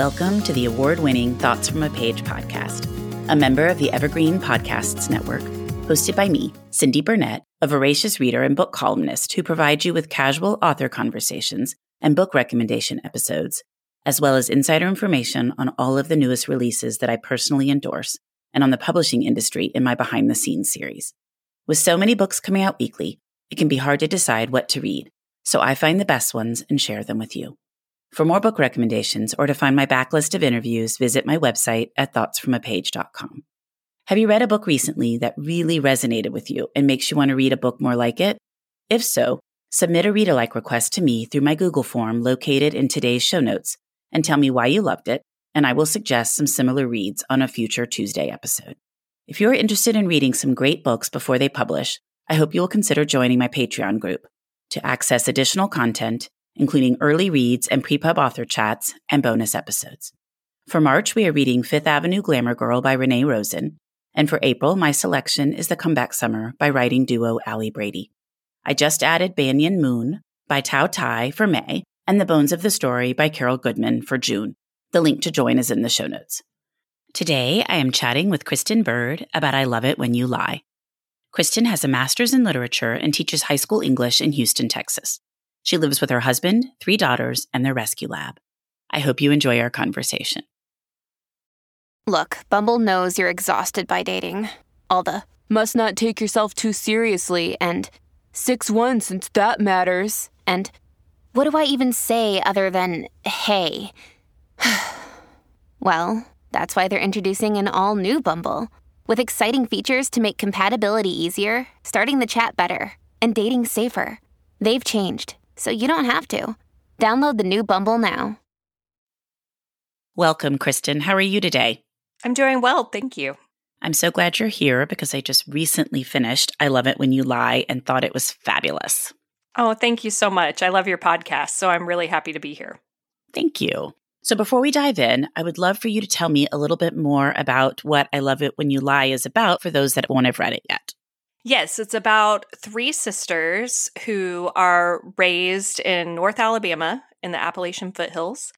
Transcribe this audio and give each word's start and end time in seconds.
Welcome 0.00 0.40
to 0.44 0.54
the 0.54 0.64
award 0.64 1.00
winning 1.00 1.36
Thoughts 1.36 1.68
from 1.68 1.82
a 1.82 1.90
Page 1.90 2.24
podcast, 2.24 2.86
a 3.28 3.36
member 3.36 3.66
of 3.66 3.76
the 3.76 3.92
Evergreen 3.92 4.38
Podcasts 4.38 5.10
Network, 5.10 5.42
hosted 5.82 6.16
by 6.16 6.26
me, 6.26 6.54
Cindy 6.70 7.02
Burnett, 7.02 7.44
a 7.60 7.66
voracious 7.66 8.18
reader 8.18 8.42
and 8.42 8.56
book 8.56 8.72
columnist 8.72 9.34
who 9.34 9.42
provides 9.42 9.84
you 9.84 9.92
with 9.92 10.08
casual 10.08 10.58
author 10.62 10.88
conversations 10.88 11.74
and 12.00 12.16
book 12.16 12.32
recommendation 12.32 12.98
episodes, 13.04 13.62
as 14.06 14.22
well 14.22 14.36
as 14.36 14.48
insider 14.48 14.88
information 14.88 15.52
on 15.58 15.74
all 15.76 15.98
of 15.98 16.08
the 16.08 16.16
newest 16.16 16.48
releases 16.48 16.96
that 16.96 17.10
I 17.10 17.16
personally 17.16 17.68
endorse 17.68 18.18
and 18.54 18.64
on 18.64 18.70
the 18.70 18.78
publishing 18.78 19.22
industry 19.22 19.66
in 19.66 19.84
my 19.84 19.94
behind 19.94 20.30
the 20.30 20.34
scenes 20.34 20.72
series. 20.72 21.12
With 21.66 21.76
so 21.76 21.98
many 21.98 22.14
books 22.14 22.40
coming 22.40 22.62
out 22.62 22.78
weekly, 22.80 23.18
it 23.50 23.58
can 23.58 23.68
be 23.68 23.76
hard 23.76 24.00
to 24.00 24.08
decide 24.08 24.48
what 24.48 24.66
to 24.70 24.80
read, 24.80 25.10
so 25.44 25.60
I 25.60 25.74
find 25.74 26.00
the 26.00 26.06
best 26.06 26.32
ones 26.32 26.64
and 26.70 26.80
share 26.80 27.04
them 27.04 27.18
with 27.18 27.36
you. 27.36 27.58
For 28.12 28.24
more 28.24 28.40
book 28.40 28.58
recommendations 28.58 29.34
or 29.38 29.46
to 29.46 29.54
find 29.54 29.76
my 29.76 29.86
backlist 29.86 30.34
of 30.34 30.42
interviews, 30.42 30.98
visit 30.98 31.24
my 31.24 31.38
website 31.38 31.90
at 31.96 32.12
thoughtsfromapage.com. 32.12 33.44
Have 34.06 34.18
you 34.18 34.26
read 34.26 34.42
a 34.42 34.48
book 34.48 34.66
recently 34.66 35.18
that 35.18 35.34
really 35.36 35.80
resonated 35.80 36.30
with 36.30 36.50
you 36.50 36.66
and 36.74 36.88
makes 36.88 37.10
you 37.10 37.16
want 37.16 37.28
to 37.28 37.36
read 37.36 37.52
a 37.52 37.56
book 37.56 37.80
more 37.80 37.94
like 37.94 38.18
it? 38.18 38.36
If 38.88 39.04
so, 39.04 39.38
submit 39.70 40.06
a 40.06 40.12
read 40.12 40.28
alike 40.28 40.56
request 40.56 40.92
to 40.94 41.02
me 41.02 41.24
through 41.24 41.42
my 41.42 41.54
Google 41.54 41.84
form 41.84 42.20
located 42.20 42.74
in 42.74 42.88
today's 42.88 43.22
show 43.22 43.38
notes 43.38 43.76
and 44.10 44.24
tell 44.24 44.36
me 44.36 44.50
why 44.50 44.66
you 44.66 44.82
loved 44.82 45.06
it, 45.06 45.22
and 45.54 45.64
I 45.64 45.74
will 45.74 45.86
suggest 45.86 46.34
some 46.34 46.48
similar 46.48 46.88
reads 46.88 47.22
on 47.30 47.42
a 47.42 47.46
future 47.46 47.86
Tuesday 47.86 48.28
episode. 48.28 48.74
If 49.28 49.40
you're 49.40 49.54
interested 49.54 49.94
in 49.94 50.08
reading 50.08 50.34
some 50.34 50.54
great 50.54 50.82
books 50.82 51.08
before 51.08 51.38
they 51.38 51.48
publish, 51.48 52.00
I 52.28 52.34
hope 52.34 52.52
you 52.52 52.60
will 52.60 52.68
consider 52.68 53.04
joining 53.04 53.38
my 53.38 53.46
Patreon 53.46 54.00
group 54.00 54.26
to 54.70 54.84
access 54.84 55.28
additional 55.28 55.68
content 55.68 56.28
including 56.60 56.98
early 57.00 57.30
reads 57.30 57.66
and 57.68 57.82
pre-pub 57.82 58.18
author 58.18 58.44
chats 58.44 58.92
and 59.10 59.22
bonus 59.22 59.54
episodes. 59.54 60.12
For 60.68 60.78
March, 60.78 61.14
we 61.14 61.26
are 61.26 61.32
reading 61.32 61.62
Fifth 61.62 61.86
Avenue 61.86 62.20
Glamour 62.20 62.54
Girl 62.54 62.82
by 62.82 62.92
Renee 62.92 63.24
Rosen. 63.24 63.78
And 64.14 64.28
for 64.28 64.38
April, 64.42 64.76
my 64.76 64.92
selection 64.92 65.54
is 65.54 65.68
The 65.68 65.76
Comeback 65.76 66.12
Summer 66.12 66.52
by 66.58 66.68
writing 66.68 67.06
duo 67.06 67.38
Ali 67.46 67.70
Brady. 67.70 68.10
I 68.62 68.74
just 68.74 69.02
added 69.02 69.34
Banyan 69.34 69.80
Moon 69.80 70.20
by 70.48 70.60
Thao 70.60 70.92
Thai 70.92 71.30
for 71.30 71.46
May 71.46 71.82
and 72.06 72.20
The 72.20 72.26
Bones 72.26 72.52
of 72.52 72.60
the 72.60 72.70
Story 72.70 73.14
by 73.14 73.30
Carol 73.30 73.56
Goodman 73.56 74.02
for 74.02 74.18
June. 74.18 74.54
The 74.92 75.00
link 75.00 75.22
to 75.22 75.30
join 75.30 75.58
is 75.58 75.70
in 75.70 75.80
the 75.80 75.88
show 75.88 76.06
notes. 76.06 76.42
Today, 77.14 77.64
I 77.70 77.76
am 77.76 77.90
chatting 77.90 78.28
with 78.28 78.44
Kristen 78.44 78.82
Bird 78.82 79.26
about 79.32 79.54
I 79.54 79.64
Love 79.64 79.86
It 79.86 79.98
When 79.98 80.12
You 80.12 80.26
Lie. 80.26 80.60
Kristen 81.32 81.64
has 81.64 81.84
a 81.84 81.88
master's 81.88 82.34
in 82.34 82.44
literature 82.44 82.92
and 82.92 83.14
teaches 83.14 83.44
high 83.44 83.56
school 83.56 83.80
English 83.80 84.20
in 84.20 84.32
Houston, 84.32 84.68
Texas. 84.68 85.20
She 85.62 85.76
lives 85.76 86.00
with 86.00 86.10
her 86.10 86.20
husband, 86.20 86.66
three 86.80 86.96
daughters, 86.96 87.46
and 87.52 87.64
their 87.64 87.74
rescue 87.74 88.08
lab. 88.08 88.38
I 88.90 89.00
hope 89.00 89.20
you 89.20 89.30
enjoy 89.30 89.60
our 89.60 89.70
conversation. 89.70 90.42
Look, 92.06 92.38
Bumble 92.48 92.78
knows 92.78 93.18
you're 93.18 93.28
exhausted 93.28 93.86
by 93.86 94.02
dating. 94.02 94.48
All 94.88 95.02
the 95.02 95.22
must 95.48 95.76
not 95.76 95.96
take 95.96 96.20
yourself 96.20 96.54
too 96.54 96.72
seriously 96.72 97.56
and 97.60 97.88
6 98.32 98.70
1 98.70 99.00
since 99.00 99.28
that 99.34 99.60
matters. 99.60 100.30
And 100.46 100.70
what 101.32 101.48
do 101.48 101.56
I 101.56 101.64
even 101.64 101.92
say 101.92 102.42
other 102.42 102.70
than 102.70 103.06
hey? 103.24 103.92
well, 105.80 106.26
that's 106.50 106.74
why 106.74 106.88
they're 106.88 106.98
introducing 106.98 107.56
an 107.56 107.68
all 107.68 107.94
new 107.94 108.20
Bumble 108.20 108.68
with 109.06 109.20
exciting 109.20 109.66
features 109.66 110.10
to 110.10 110.20
make 110.20 110.38
compatibility 110.38 111.10
easier, 111.10 111.68
starting 111.84 112.18
the 112.18 112.26
chat 112.26 112.56
better, 112.56 112.94
and 113.20 113.34
dating 113.34 113.66
safer. 113.66 114.18
They've 114.60 114.84
changed 114.84 115.36
so 115.60 115.70
you 115.70 115.86
don't 115.86 116.06
have 116.06 116.26
to. 116.28 116.56
Download 116.98 117.36
the 117.36 117.44
new 117.44 117.62
Bumble 117.62 117.98
now. 117.98 118.40
Welcome, 120.16 120.56
Kristen. 120.56 121.00
How 121.00 121.14
are 121.14 121.20
you 121.20 121.38
today? 121.38 121.82
I'm 122.24 122.32
doing 122.32 122.62
well, 122.62 122.84
thank 122.84 123.18
you. 123.18 123.36
I'm 123.82 123.92
so 123.92 124.10
glad 124.10 124.38
you're 124.38 124.48
here 124.48 124.86
because 124.86 125.14
I 125.14 125.20
just 125.20 125.46
recently 125.46 126.02
finished 126.02 126.56
I 126.60 126.68
Love 126.68 126.86
It 126.86 126.98
When 126.98 127.12
You 127.12 127.24
Lie 127.24 127.66
and 127.68 127.84
thought 127.84 128.04
it 128.04 128.14
was 128.14 128.30
fabulous. 128.30 129.12
Oh, 129.56 129.74
thank 129.74 130.02
you 130.02 130.10
so 130.10 130.30
much. 130.30 130.62
I 130.62 130.70
love 130.70 130.88
your 130.88 130.98
podcast, 130.98 131.50
so 131.50 131.68
I'm 131.68 131.86
really 131.86 132.06
happy 132.06 132.32
to 132.32 132.40
be 132.40 132.54
here. 132.54 132.80
Thank 133.34 133.60
you. 133.60 133.94
So, 134.22 134.36
before 134.36 134.60
we 134.60 134.70
dive 134.70 134.98
in, 134.98 135.28
I 135.36 135.42
would 135.42 135.58
love 135.58 135.78
for 135.78 135.88
you 135.88 136.00
to 136.00 136.06
tell 136.06 136.28
me 136.28 136.46
a 136.52 136.58
little 136.58 136.76
bit 136.76 136.96
more 136.96 137.34
about 137.36 137.84
what 137.84 138.08
I 138.12 138.18
Love 138.20 138.42
It 138.42 138.56
When 138.56 138.70
You 138.70 138.80
Lie 138.80 139.06
is 139.06 139.26
about 139.26 139.62
for 139.62 139.70
those 139.70 139.94
that 139.94 140.08
won't 140.08 140.26
have 140.26 140.38
read 140.38 140.52
it 140.52 140.62
yet. 140.68 140.89
Yes, 141.42 141.78
it's 141.78 141.94
about 141.94 142.44
three 142.56 142.92
sisters 142.92 143.90
who 144.04 144.50
are 144.54 145.00
raised 145.16 145.80
in 145.80 146.14
North 146.14 146.38
Alabama 146.38 147.02
in 147.22 147.32
the 147.32 147.42
Appalachian 147.42 147.92
foothills. 147.92 148.52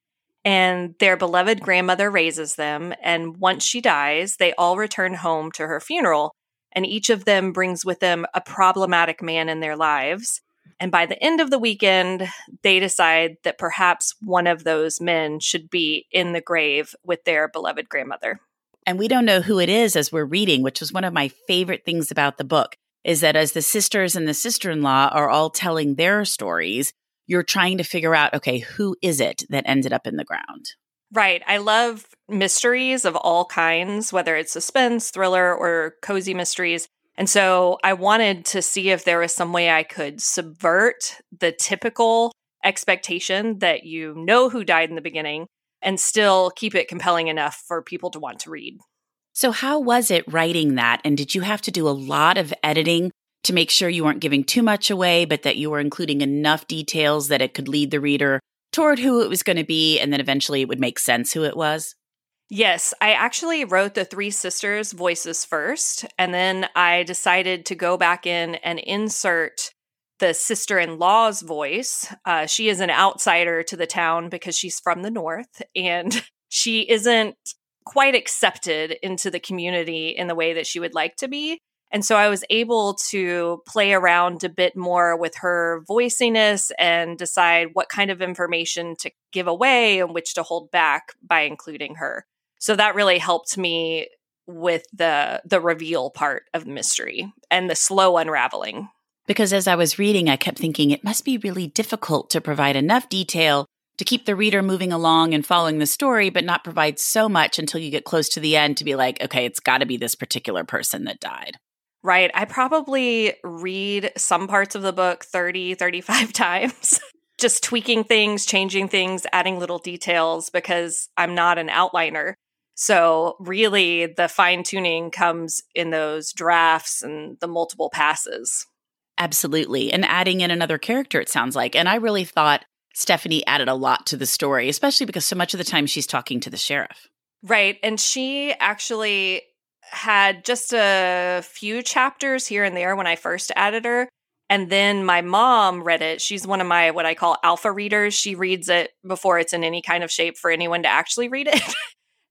And 0.44 0.97
their 0.98 1.16
beloved 1.16 1.60
grandmother 1.60 2.10
raises 2.10 2.56
them. 2.56 2.93
And 3.00 3.37
once 3.37 3.65
she 3.65 3.81
dies, 3.81 4.37
they 4.37 4.53
all 4.54 4.76
return 4.76 5.15
home 5.15 5.53
to 5.53 5.69
her 5.69 5.78
funeral. 5.78 6.34
And 6.72 6.84
each 6.84 7.09
of 7.10 7.25
them 7.25 7.53
brings 7.53 7.84
with 7.84 8.00
them 8.00 8.26
a 8.34 8.41
problematic 8.41 9.22
man 9.22 9.49
in 9.49 9.60
their 9.60 9.76
lives. 9.76 10.41
And 10.81 10.91
by 10.91 11.06
the 11.06 11.22
end 11.22 11.41
of 11.41 11.50
the 11.50 11.60
weekend, 11.60 12.26
they 12.62 12.81
decide 12.81 13.37
that 13.44 13.59
perhaps 13.59 14.16
one 14.20 14.49
of 14.49 14.64
those 14.64 15.00
men 15.00 15.38
should 15.38 15.70
be 15.70 16.06
in 16.10 16.32
the 16.32 16.41
grave 16.41 16.97
with 17.04 17.22
their 17.22 17.47
beloved 17.47 17.88
grandmother 17.88 18.41
and 18.87 18.98
we 18.98 19.09
don't 19.09 19.25
know 19.25 19.41
who 19.41 19.60
it 19.60 19.69
is 19.69 19.97
as 19.97 20.12
we're 20.12 20.25
reading, 20.25 20.62
which 20.62 20.81
was 20.81 20.93
one 20.93 21.04
of 21.04 21.12
my 21.12 21.28
favorite 21.28 21.84
things 21.84 22.10
about 22.10 22.38
the 22.38 22.44
book 22.44 22.76
is 23.04 23.20
that 23.20 23.37
as 23.37 23.53
the 23.53 23.62
sisters 23.62 24.15
and 24.15 24.28
the 24.28 24.34
sister-in-law 24.34 25.10
are 25.12 25.28
all 25.28 25.50
telling 25.50 25.94
their 25.94 26.25
stories, 26.25 26.93
you're 27.26 27.43
trying 27.43 27.78
to 27.78 27.84
figure 27.84 28.15
out, 28.15 28.34
okay, 28.34 28.59
who 28.59 28.97
is 29.03 29.20
it 29.20 29.43
that 29.48 29.65
ended 29.66 29.93
up 29.93 30.06
in 30.06 30.16
the 30.16 30.25
ground? 30.25 30.66
Right. 31.12 31.43
I 31.47 31.59
love 31.59 32.06
mysteries 32.28 33.04
of 33.04 33.16
all 33.16 33.44
kinds, 33.44 34.12
whether 34.12 34.37
it's 34.37 34.53
suspense, 34.53 35.10
thriller, 35.10 35.54
or 35.54 35.94
cozy 36.00 36.32
mysteries. 36.32 36.88
And 37.16 37.28
so 37.28 37.78
I 37.84 37.93
wanted 37.93 38.47
to 38.47 38.62
see 38.62 38.91
if 38.91 39.04
there 39.04 39.19
was 39.19 39.34
some 39.34 39.53
way 39.53 39.70
I 39.70 39.82
could 39.82 40.20
subvert 40.20 41.20
the 41.38 41.53
typical 41.53 42.32
expectation 42.64 43.59
that 43.59 43.84
you 43.84 44.14
know 44.16 44.49
who 44.49 44.64
died 44.64 44.88
in 44.88 44.94
the 44.94 45.03
beginning 45.03 45.47
and 45.82 45.98
still 45.98 46.50
keep 46.50 46.75
it 46.75 46.88
compelling 46.88 47.28
enough 47.28 47.62
for 47.66 47.82
people 47.82 48.10
to 48.10 48.19
want 48.19 48.41
to 48.41 48.50
read. 48.50 48.78
So, 49.32 49.50
how 49.50 49.78
was 49.81 50.10
it 50.10 50.31
writing 50.31 50.75
that? 50.75 51.00
And 51.04 51.16
did 51.16 51.34
you 51.34 51.41
have 51.41 51.62
to 51.62 51.70
do 51.70 51.88
a 51.88 51.91
lot 51.91 52.37
of 52.37 52.53
editing 52.62 53.10
to 53.44 53.53
make 53.53 53.70
sure 53.70 53.88
you 53.88 54.04
weren't 54.04 54.20
giving 54.20 54.44
too 54.44 54.62
much 54.62 54.91
away, 54.91 55.25
but 55.25 55.43
that 55.43 55.56
you 55.56 55.70
were 55.70 55.81
including 55.81 56.20
enough 56.20 56.66
details 56.66 57.28
that 57.28 57.43
it 57.43 57.54
could 57.54 57.69
lead 57.69 57.91
the 57.91 58.00
reader 58.00 58.41
toward 58.72 58.98
who 58.98 59.22
it 59.22 59.28
was 59.28 59.43
going 59.43 59.56
to 59.56 59.65
be 59.65 59.98
and 59.98 60.12
then 60.12 60.20
eventually 60.20 60.62
it 60.62 60.69
would 60.69 60.81
make 60.81 60.98
sense 60.98 61.32
who 61.32 61.44
it 61.44 61.56
was? 61.56 61.94
Yes, 62.49 62.93
I 63.00 63.12
actually 63.12 63.64
wrote 63.64 63.94
the 63.94 64.04
three 64.04 64.31
sisters' 64.31 64.93
voices 64.93 65.43
first, 65.43 66.04
and 66.19 66.34
then 66.34 66.69
I 66.76 67.02
decided 67.02 67.64
to 67.67 67.75
go 67.75 67.96
back 67.96 68.26
in 68.26 68.56
and 68.56 68.78
insert 68.78 69.73
the 70.22 70.32
sister 70.32 70.78
in 70.78 71.00
law's 71.00 71.42
voice. 71.42 72.06
Uh, 72.24 72.46
she 72.46 72.69
is 72.69 72.78
an 72.78 72.90
outsider 72.90 73.64
to 73.64 73.76
the 73.76 73.88
town 73.88 74.28
because 74.28 74.56
she's 74.56 74.78
from 74.78 75.02
the 75.02 75.10
north 75.10 75.60
and 75.74 76.22
she 76.48 76.88
isn't 76.88 77.36
quite 77.84 78.14
accepted 78.14 78.96
into 79.02 79.32
the 79.32 79.40
community 79.40 80.10
in 80.10 80.28
the 80.28 80.36
way 80.36 80.52
that 80.52 80.66
she 80.66 80.78
would 80.78 80.94
like 80.94 81.16
to 81.16 81.26
be. 81.26 81.58
And 81.90 82.04
so 82.04 82.16
I 82.16 82.28
was 82.28 82.44
able 82.50 82.94
to 83.10 83.62
play 83.66 83.92
around 83.92 84.44
a 84.44 84.48
bit 84.48 84.76
more 84.76 85.16
with 85.16 85.34
her 85.38 85.82
voiciness 85.88 86.70
and 86.78 87.18
decide 87.18 87.70
what 87.72 87.88
kind 87.88 88.12
of 88.12 88.22
information 88.22 88.94
to 89.00 89.10
give 89.32 89.48
away 89.48 89.98
and 89.98 90.14
which 90.14 90.34
to 90.34 90.44
hold 90.44 90.70
back 90.70 91.14
by 91.20 91.40
including 91.40 91.96
her. 91.96 92.25
So 92.60 92.76
that 92.76 92.94
really 92.94 93.18
helped 93.18 93.58
me 93.58 94.06
with 94.46 94.84
the 94.92 95.42
the 95.44 95.60
reveal 95.60 96.10
part 96.10 96.44
of 96.54 96.64
mystery 96.64 97.32
and 97.50 97.68
the 97.68 97.75
slow 97.75 98.16
unraveling. 98.18 98.88
Because 99.26 99.52
as 99.52 99.69
I 99.69 99.74
was 99.74 99.98
reading, 99.98 100.28
I 100.28 100.36
kept 100.36 100.58
thinking 100.58 100.90
it 100.90 101.04
must 101.04 101.24
be 101.24 101.38
really 101.38 101.69
difficult 101.69 102.30
to 102.30 102.40
provide 102.40 102.76
enough 102.76 103.08
detail 103.08 103.66
to 103.98 104.04
keep 104.04 104.26
the 104.26 104.34
reader 104.34 104.62
moving 104.62 104.92
along 104.92 105.34
and 105.34 105.46
following 105.46 105.78
the 105.78 105.86
story, 105.86 106.30
but 106.30 106.44
not 106.44 106.64
provide 106.64 106.98
so 106.98 107.28
much 107.28 107.58
until 107.58 107.80
you 107.80 107.90
get 107.90 108.04
close 108.04 108.28
to 108.30 108.40
the 108.40 108.56
end 108.56 108.76
to 108.76 108.84
be 108.84 108.94
like, 108.94 109.22
okay, 109.22 109.44
it's 109.44 109.60
got 109.60 109.78
to 109.78 109.86
be 109.86 109.96
this 109.96 110.14
particular 110.14 110.64
person 110.64 111.04
that 111.04 111.20
died. 111.20 111.56
Right. 112.02 112.30
I 112.34 112.46
probably 112.46 113.34
read 113.44 114.10
some 114.16 114.48
parts 114.48 114.74
of 114.74 114.82
the 114.82 114.92
book 114.92 115.25
30, 115.25 115.75
35 115.75 116.32
times, 116.32 116.98
just 117.38 117.62
tweaking 117.62 118.04
things, 118.04 118.44
changing 118.44 118.88
things, 118.88 119.25
adding 119.32 119.58
little 119.58 119.78
details 119.78 120.50
because 120.50 121.08
I'm 121.16 121.34
not 121.34 121.58
an 121.58 121.68
outliner. 121.68 122.34
So, 122.75 123.36
really, 123.38 124.06
the 124.06 124.28
fine 124.28 124.62
tuning 124.62 125.10
comes 125.10 125.62
in 125.75 125.90
those 125.90 126.32
drafts 126.32 127.02
and 127.02 127.36
the 127.40 127.46
multiple 127.46 127.90
passes. 127.90 128.66
Absolutely. 129.19 129.93
And 129.93 130.05
adding 130.05 130.41
in 130.41 130.50
another 130.50 130.79
character, 130.79 131.20
it 131.20 131.29
sounds 131.29 131.55
like. 131.55 131.76
And 131.76 131.88
I 131.88 131.97
really 131.97 132.25
thought 132.25 132.64
Stephanie 132.94 133.47
added 133.47 133.69
a 133.69 133.75
lot 133.75 134.06
to 134.06 134.17
the 134.17 134.26
story, 134.26 134.69
especially 134.69 135.06
because 135.06 135.25
so 135.25 135.37
much 135.37 135.55
of 135.55 135.59
the 135.59 135.64
time 135.64 135.87
she's 135.87 136.06
talking 136.06 136.41
to 136.41 136.50
the 136.50 136.56
sheriff. 136.56 137.09
Right. 137.43 137.79
And 137.82 137.99
she 137.99 138.53
actually 138.53 139.43
had 139.82 140.44
just 140.44 140.73
a 140.73 141.43
few 141.44 141.82
chapters 141.82 142.47
here 142.47 142.64
and 142.64 142.76
there 142.76 142.97
when 142.97 143.06
I 143.06 143.17
first 143.17 143.53
added 143.56 143.85
her. 143.85 144.09
And 144.49 144.69
then 144.69 145.05
my 145.05 145.23
mom 145.23 145.82
read 145.82 146.03
it. 146.03 146.20
She's 146.20 146.47
one 146.47 146.61
of 146.61 146.67
my 146.67 146.91
what 146.91 147.06
I 147.06 147.14
call 147.14 147.37
alpha 147.43 147.73
readers. 147.73 148.14
She 148.14 148.35
reads 148.35 148.69
it 148.69 148.91
before 149.06 149.38
it's 149.38 149.53
in 149.53 149.64
any 149.64 149.82
kind 149.82 150.05
of 150.05 150.11
shape 150.11 150.37
for 150.37 150.50
anyone 150.50 150.82
to 150.82 150.88
actually 150.88 151.29
read 151.29 151.49
it. 151.49 151.62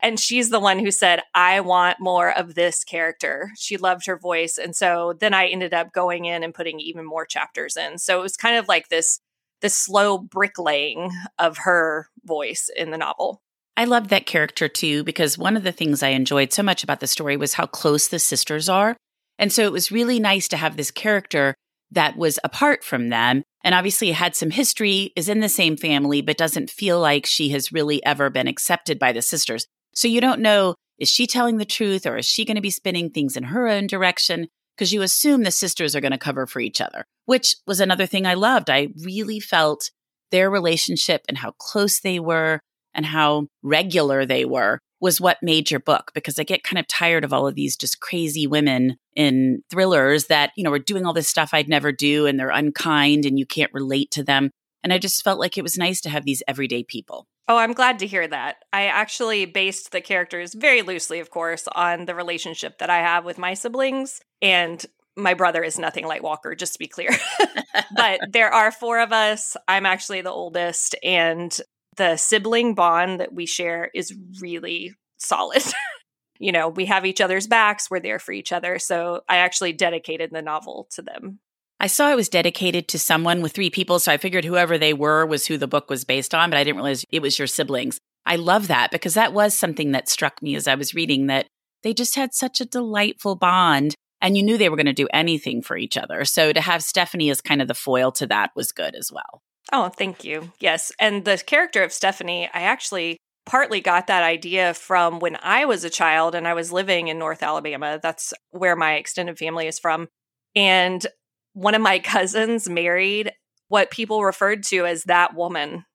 and 0.01 0.19
she's 0.19 0.49
the 0.49 0.59
one 0.59 0.79
who 0.79 0.91
said, 0.91 1.21
I 1.33 1.59
want 1.61 1.99
more 1.99 2.31
of 2.31 2.55
this 2.55 2.83
character. 2.83 3.51
She 3.57 3.77
loved 3.77 4.05
her 4.07 4.17
voice. 4.17 4.57
And 4.57 4.75
so 4.75 5.13
then 5.19 5.33
I 5.33 5.47
ended 5.47 5.73
up 5.73 5.93
going 5.93 6.25
in 6.25 6.43
and 6.43 6.53
putting 6.53 6.79
even 6.79 7.05
more 7.05 7.25
chapters 7.25 7.77
in. 7.77 7.97
So 7.97 8.19
it 8.19 8.23
was 8.23 8.35
kind 8.35 8.57
of 8.57 8.67
like 8.67 8.89
this 8.89 9.19
this 9.61 9.75
slow 9.75 10.17
bricklaying 10.17 11.11
of 11.37 11.59
her 11.59 12.07
voice 12.25 12.69
in 12.75 12.89
the 12.89 12.97
novel. 12.97 13.41
I 13.77 13.85
loved 13.85 14.09
that 14.09 14.25
character 14.25 14.67
too, 14.67 15.03
because 15.03 15.37
one 15.37 15.55
of 15.55 15.63
the 15.63 15.71
things 15.71 16.03
I 16.03 16.09
enjoyed 16.09 16.51
so 16.51 16.63
much 16.63 16.83
about 16.83 16.99
the 16.99 17.07
story 17.07 17.37
was 17.37 17.53
how 17.53 17.67
close 17.67 18.07
the 18.07 18.19
sisters 18.19 18.67
are. 18.67 18.97
And 19.37 19.51
so 19.51 19.63
it 19.63 19.71
was 19.71 19.91
really 19.91 20.19
nice 20.19 20.47
to 20.49 20.57
have 20.57 20.77
this 20.77 20.91
character 20.91 21.55
that 21.91 22.17
was 22.17 22.39
apart 22.43 22.83
from 22.83 23.09
them 23.09 23.43
and 23.63 23.75
obviously 23.75 24.11
had 24.11 24.35
some 24.35 24.49
history, 24.49 25.13
is 25.15 25.29
in 25.29 25.39
the 25.39 25.49
same 25.49 25.77
family, 25.77 26.21
but 26.21 26.37
doesn't 26.37 26.69
feel 26.69 26.99
like 26.99 27.25
she 27.25 27.49
has 27.49 27.71
really 27.71 28.03
ever 28.03 28.29
been 28.29 28.47
accepted 28.47 28.97
by 28.97 29.11
the 29.11 29.21
sisters. 29.21 29.67
So 29.93 30.07
you 30.07 30.21
don't 30.21 30.41
know, 30.41 30.75
is 30.99 31.09
she 31.09 31.27
telling 31.27 31.57
the 31.57 31.65
truth 31.65 32.05
or 32.05 32.17
is 32.17 32.25
she 32.25 32.45
going 32.45 32.55
to 32.55 32.61
be 32.61 32.69
spinning 32.69 33.09
things 33.09 33.35
in 33.35 33.43
her 33.43 33.67
own 33.67 33.87
direction? 33.87 34.47
Because 34.75 34.93
you 34.93 35.01
assume 35.01 35.43
the 35.43 35.51
sisters 35.51 35.95
are 35.95 36.01
going 36.01 36.11
to 36.11 36.17
cover 36.17 36.45
for 36.45 36.59
each 36.59 36.79
other, 36.81 37.05
which 37.25 37.55
was 37.67 37.79
another 37.79 38.05
thing 38.05 38.25
I 38.25 38.35
loved. 38.35 38.69
I 38.69 38.89
really 39.03 39.39
felt 39.39 39.91
their 40.31 40.49
relationship 40.49 41.21
and 41.27 41.37
how 41.37 41.51
close 41.57 41.99
they 41.99 42.19
were 42.19 42.61
and 42.93 43.05
how 43.05 43.47
regular 43.63 44.25
they 44.25 44.45
were 44.45 44.79
was 44.99 45.19
what 45.19 45.37
made 45.41 45.71
your 45.71 45.79
book 45.79 46.11
because 46.13 46.37
I 46.37 46.43
get 46.43 46.63
kind 46.63 46.79
of 46.79 46.87
tired 46.87 47.23
of 47.23 47.33
all 47.33 47.47
of 47.47 47.55
these 47.55 47.75
just 47.75 47.99
crazy 47.99 48.45
women 48.45 48.97
in 49.15 49.63
thrillers 49.69 50.27
that, 50.27 50.51
you 50.55 50.63
know, 50.63 50.71
are 50.71 50.79
doing 50.79 51.05
all 51.05 51.13
this 51.13 51.27
stuff 51.27 51.49
I'd 51.53 51.67
never 51.67 51.91
do 51.91 52.27
and 52.27 52.39
they're 52.39 52.51
unkind 52.51 53.25
and 53.25 53.39
you 53.39 53.45
can't 53.45 53.73
relate 53.73 54.11
to 54.11 54.23
them. 54.23 54.51
And 54.83 54.93
I 54.93 54.99
just 54.99 55.23
felt 55.23 55.39
like 55.39 55.57
it 55.57 55.63
was 55.63 55.77
nice 55.77 56.01
to 56.01 56.09
have 56.09 56.23
these 56.23 56.43
everyday 56.47 56.83
people. 56.83 57.25
Oh, 57.51 57.57
I'm 57.57 57.73
glad 57.73 57.99
to 57.99 58.07
hear 58.07 58.25
that. 58.25 58.63
I 58.71 58.85
actually 58.85 59.43
based 59.43 59.91
the 59.91 59.99
characters 59.99 60.53
very 60.53 60.83
loosely, 60.83 61.19
of 61.19 61.31
course, 61.31 61.67
on 61.75 62.05
the 62.05 62.15
relationship 62.15 62.77
that 62.77 62.89
I 62.89 62.99
have 62.99 63.25
with 63.25 63.37
my 63.37 63.55
siblings. 63.55 64.21
And 64.41 64.81
my 65.17 65.33
brother 65.33 65.61
is 65.61 65.77
nothing 65.77 66.07
like 66.07 66.23
Walker, 66.23 66.55
just 66.55 66.71
to 66.71 66.79
be 66.79 66.87
clear. 66.87 67.09
but 67.93 68.21
there 68.31 68.53
are 68.53 68.71
four 68.71 69.01
of 69.01 69.11
us. 69.11 69.57
I'm 69.67 69.85
actually 69.85 70.21
the 70.21 70.31
oldest. 70.31 70.95
And 71.03 71.59
the 71.97 72.15
sibling 72.15 72.73
bond 72.73 73.19
that 73.19 73.33
we 73.33 73.45
share 73.45 73.91
is 73.93 74.15
really 74.39 74.93
solid. 75.17 75.63
you 76.39 76.53
know, 76.53 76.69
we 76.69 76.85
have 76.85 77.05
each 77.05 77.19
other's 77.19 77.47
backs, 77.47 77.91
we're 77.91 77.99
there 77.99 78.19
for 78.19 78.31
each 78.31 78.53
other. 78.53 78.79
So 78.79 79.23
I 79.27 79.39
actually 79.39 79.73
dedicated 79.73 80.29
the 80.31 80.41
novel 80.41 80.87
to 80.91 81.01
them. 81.01 81.39
I 81.81 81.87
saw 81.87 82.11
it 82.11 82.15
was 82.15 82.29
dedicated 82.29 82.87
to 82.89 82.99
someone 82.99 83.41
with 83.41 83.53
three 83.53 83.71
people, 83.71 83.97
so 83.97 84.11
I 84.11 84.17
figured 84.17 84.45
whoever 84.45 84.77
they 84.77 84.93
were 84.93 85.25
was 85.25 85.47
who 85.47 85.57
the 85.57 85.67
book 85.67 85.89
was 85.89 86.05
based 86.05 86.35
on, 86.35 86.51
but 86.51 86.57
I 86.57 86.63
didn't 86.63 86.75
realize 86.75 87.03
it 87.09 87.23
was 87.23 87.39
your 87.39 87.47
siblings. 87.47 87.97
I 88.23 88.35
love 88.35 88.67
that 88.67 88.91
because 88.91 89.15
that 89.15 89.33
was 89.33 89.55
something 89.55 89.91
that 89.93 90.07
struck 90.07 90.43
me 90.43 90.55
as 90.55 90.67
I 90.67 90.75
was 90.75 90.93
reading 90.93 91.25
that 91.25 91.47
they 91.81 91.95
just 91.95 92.13
had 92.13 92.35
such 92.35 92.61
a 92.61 92.65
delightful 92.65 93.35
bond 93.35 93.95
and 94.21 94.37
you 94.37 94.43
knew 94.43 94.59
they 94.59 94.69
were 94.69 94.75
going 94.75 94.85
to 94.85 94.93
do 94.93 95.07
anything 95.11 95.63
for 95.63 95.75
each 95.75 95.97
other. 95.97 96.23
So 96.23 96.53
to 96.53 96.61
have 96.61 96.83
Stephanie 96.83 97.31
as 97.31 97.41
kind 97.41 97.63
of 97.63 97.67
the 97.67 97.73
foil 97.73 98.11
to 98.11 98.27
that 98.27 98.51
was 98.55 98.71
good 98.71 98.93
as 98.93 99.11
well. 99.11 99.41
Oh, 99.73 99.89
thank 99.89 100.23
you. 100.23 100.51
Yes. 100.59 100.91
And 100.99 101.25
the 101.25 101.41
character 101.43 101.81
of 101.81 101.91
Stephanie, 101.91 102.47
I 102.53 102.61
actually 102.61 103.17
partly 103.47 103.81
got 103.81 104.05
that 104.05 104.21
idea 104.21 104.75
from 104.75 105.17
when 105.17 105.35
I 105.41 105.65
was 105.65 105.83
a 105.83 105.89
child 105.89 106.35
and 106.35 106.47
I 106.47 106.53
was 106.53 106.71
living 106.71 107.07
in 107.07 107.17
North 107.17 107.41
Alabama. 107.41 107.99
That's 107.99 108.35
where 108.51 108.75
my 108.75 108.93
extended 108.93 109.39
family 109.39 109.65
is 109.65 109.79
from. 109.79 110.09
And 110.55 111.07
one 111.53 111.75
of 111.75 111.81
my 111.81 111.99
cousins 111.99 112.69
married 112.69 113.31
what 113.67 113.91
people 113.91 114.23
referred 114.23 114.63
to 114.63 114.85
as 114.85 115.03
that 115.05 115.33
woman. 115.33 115.85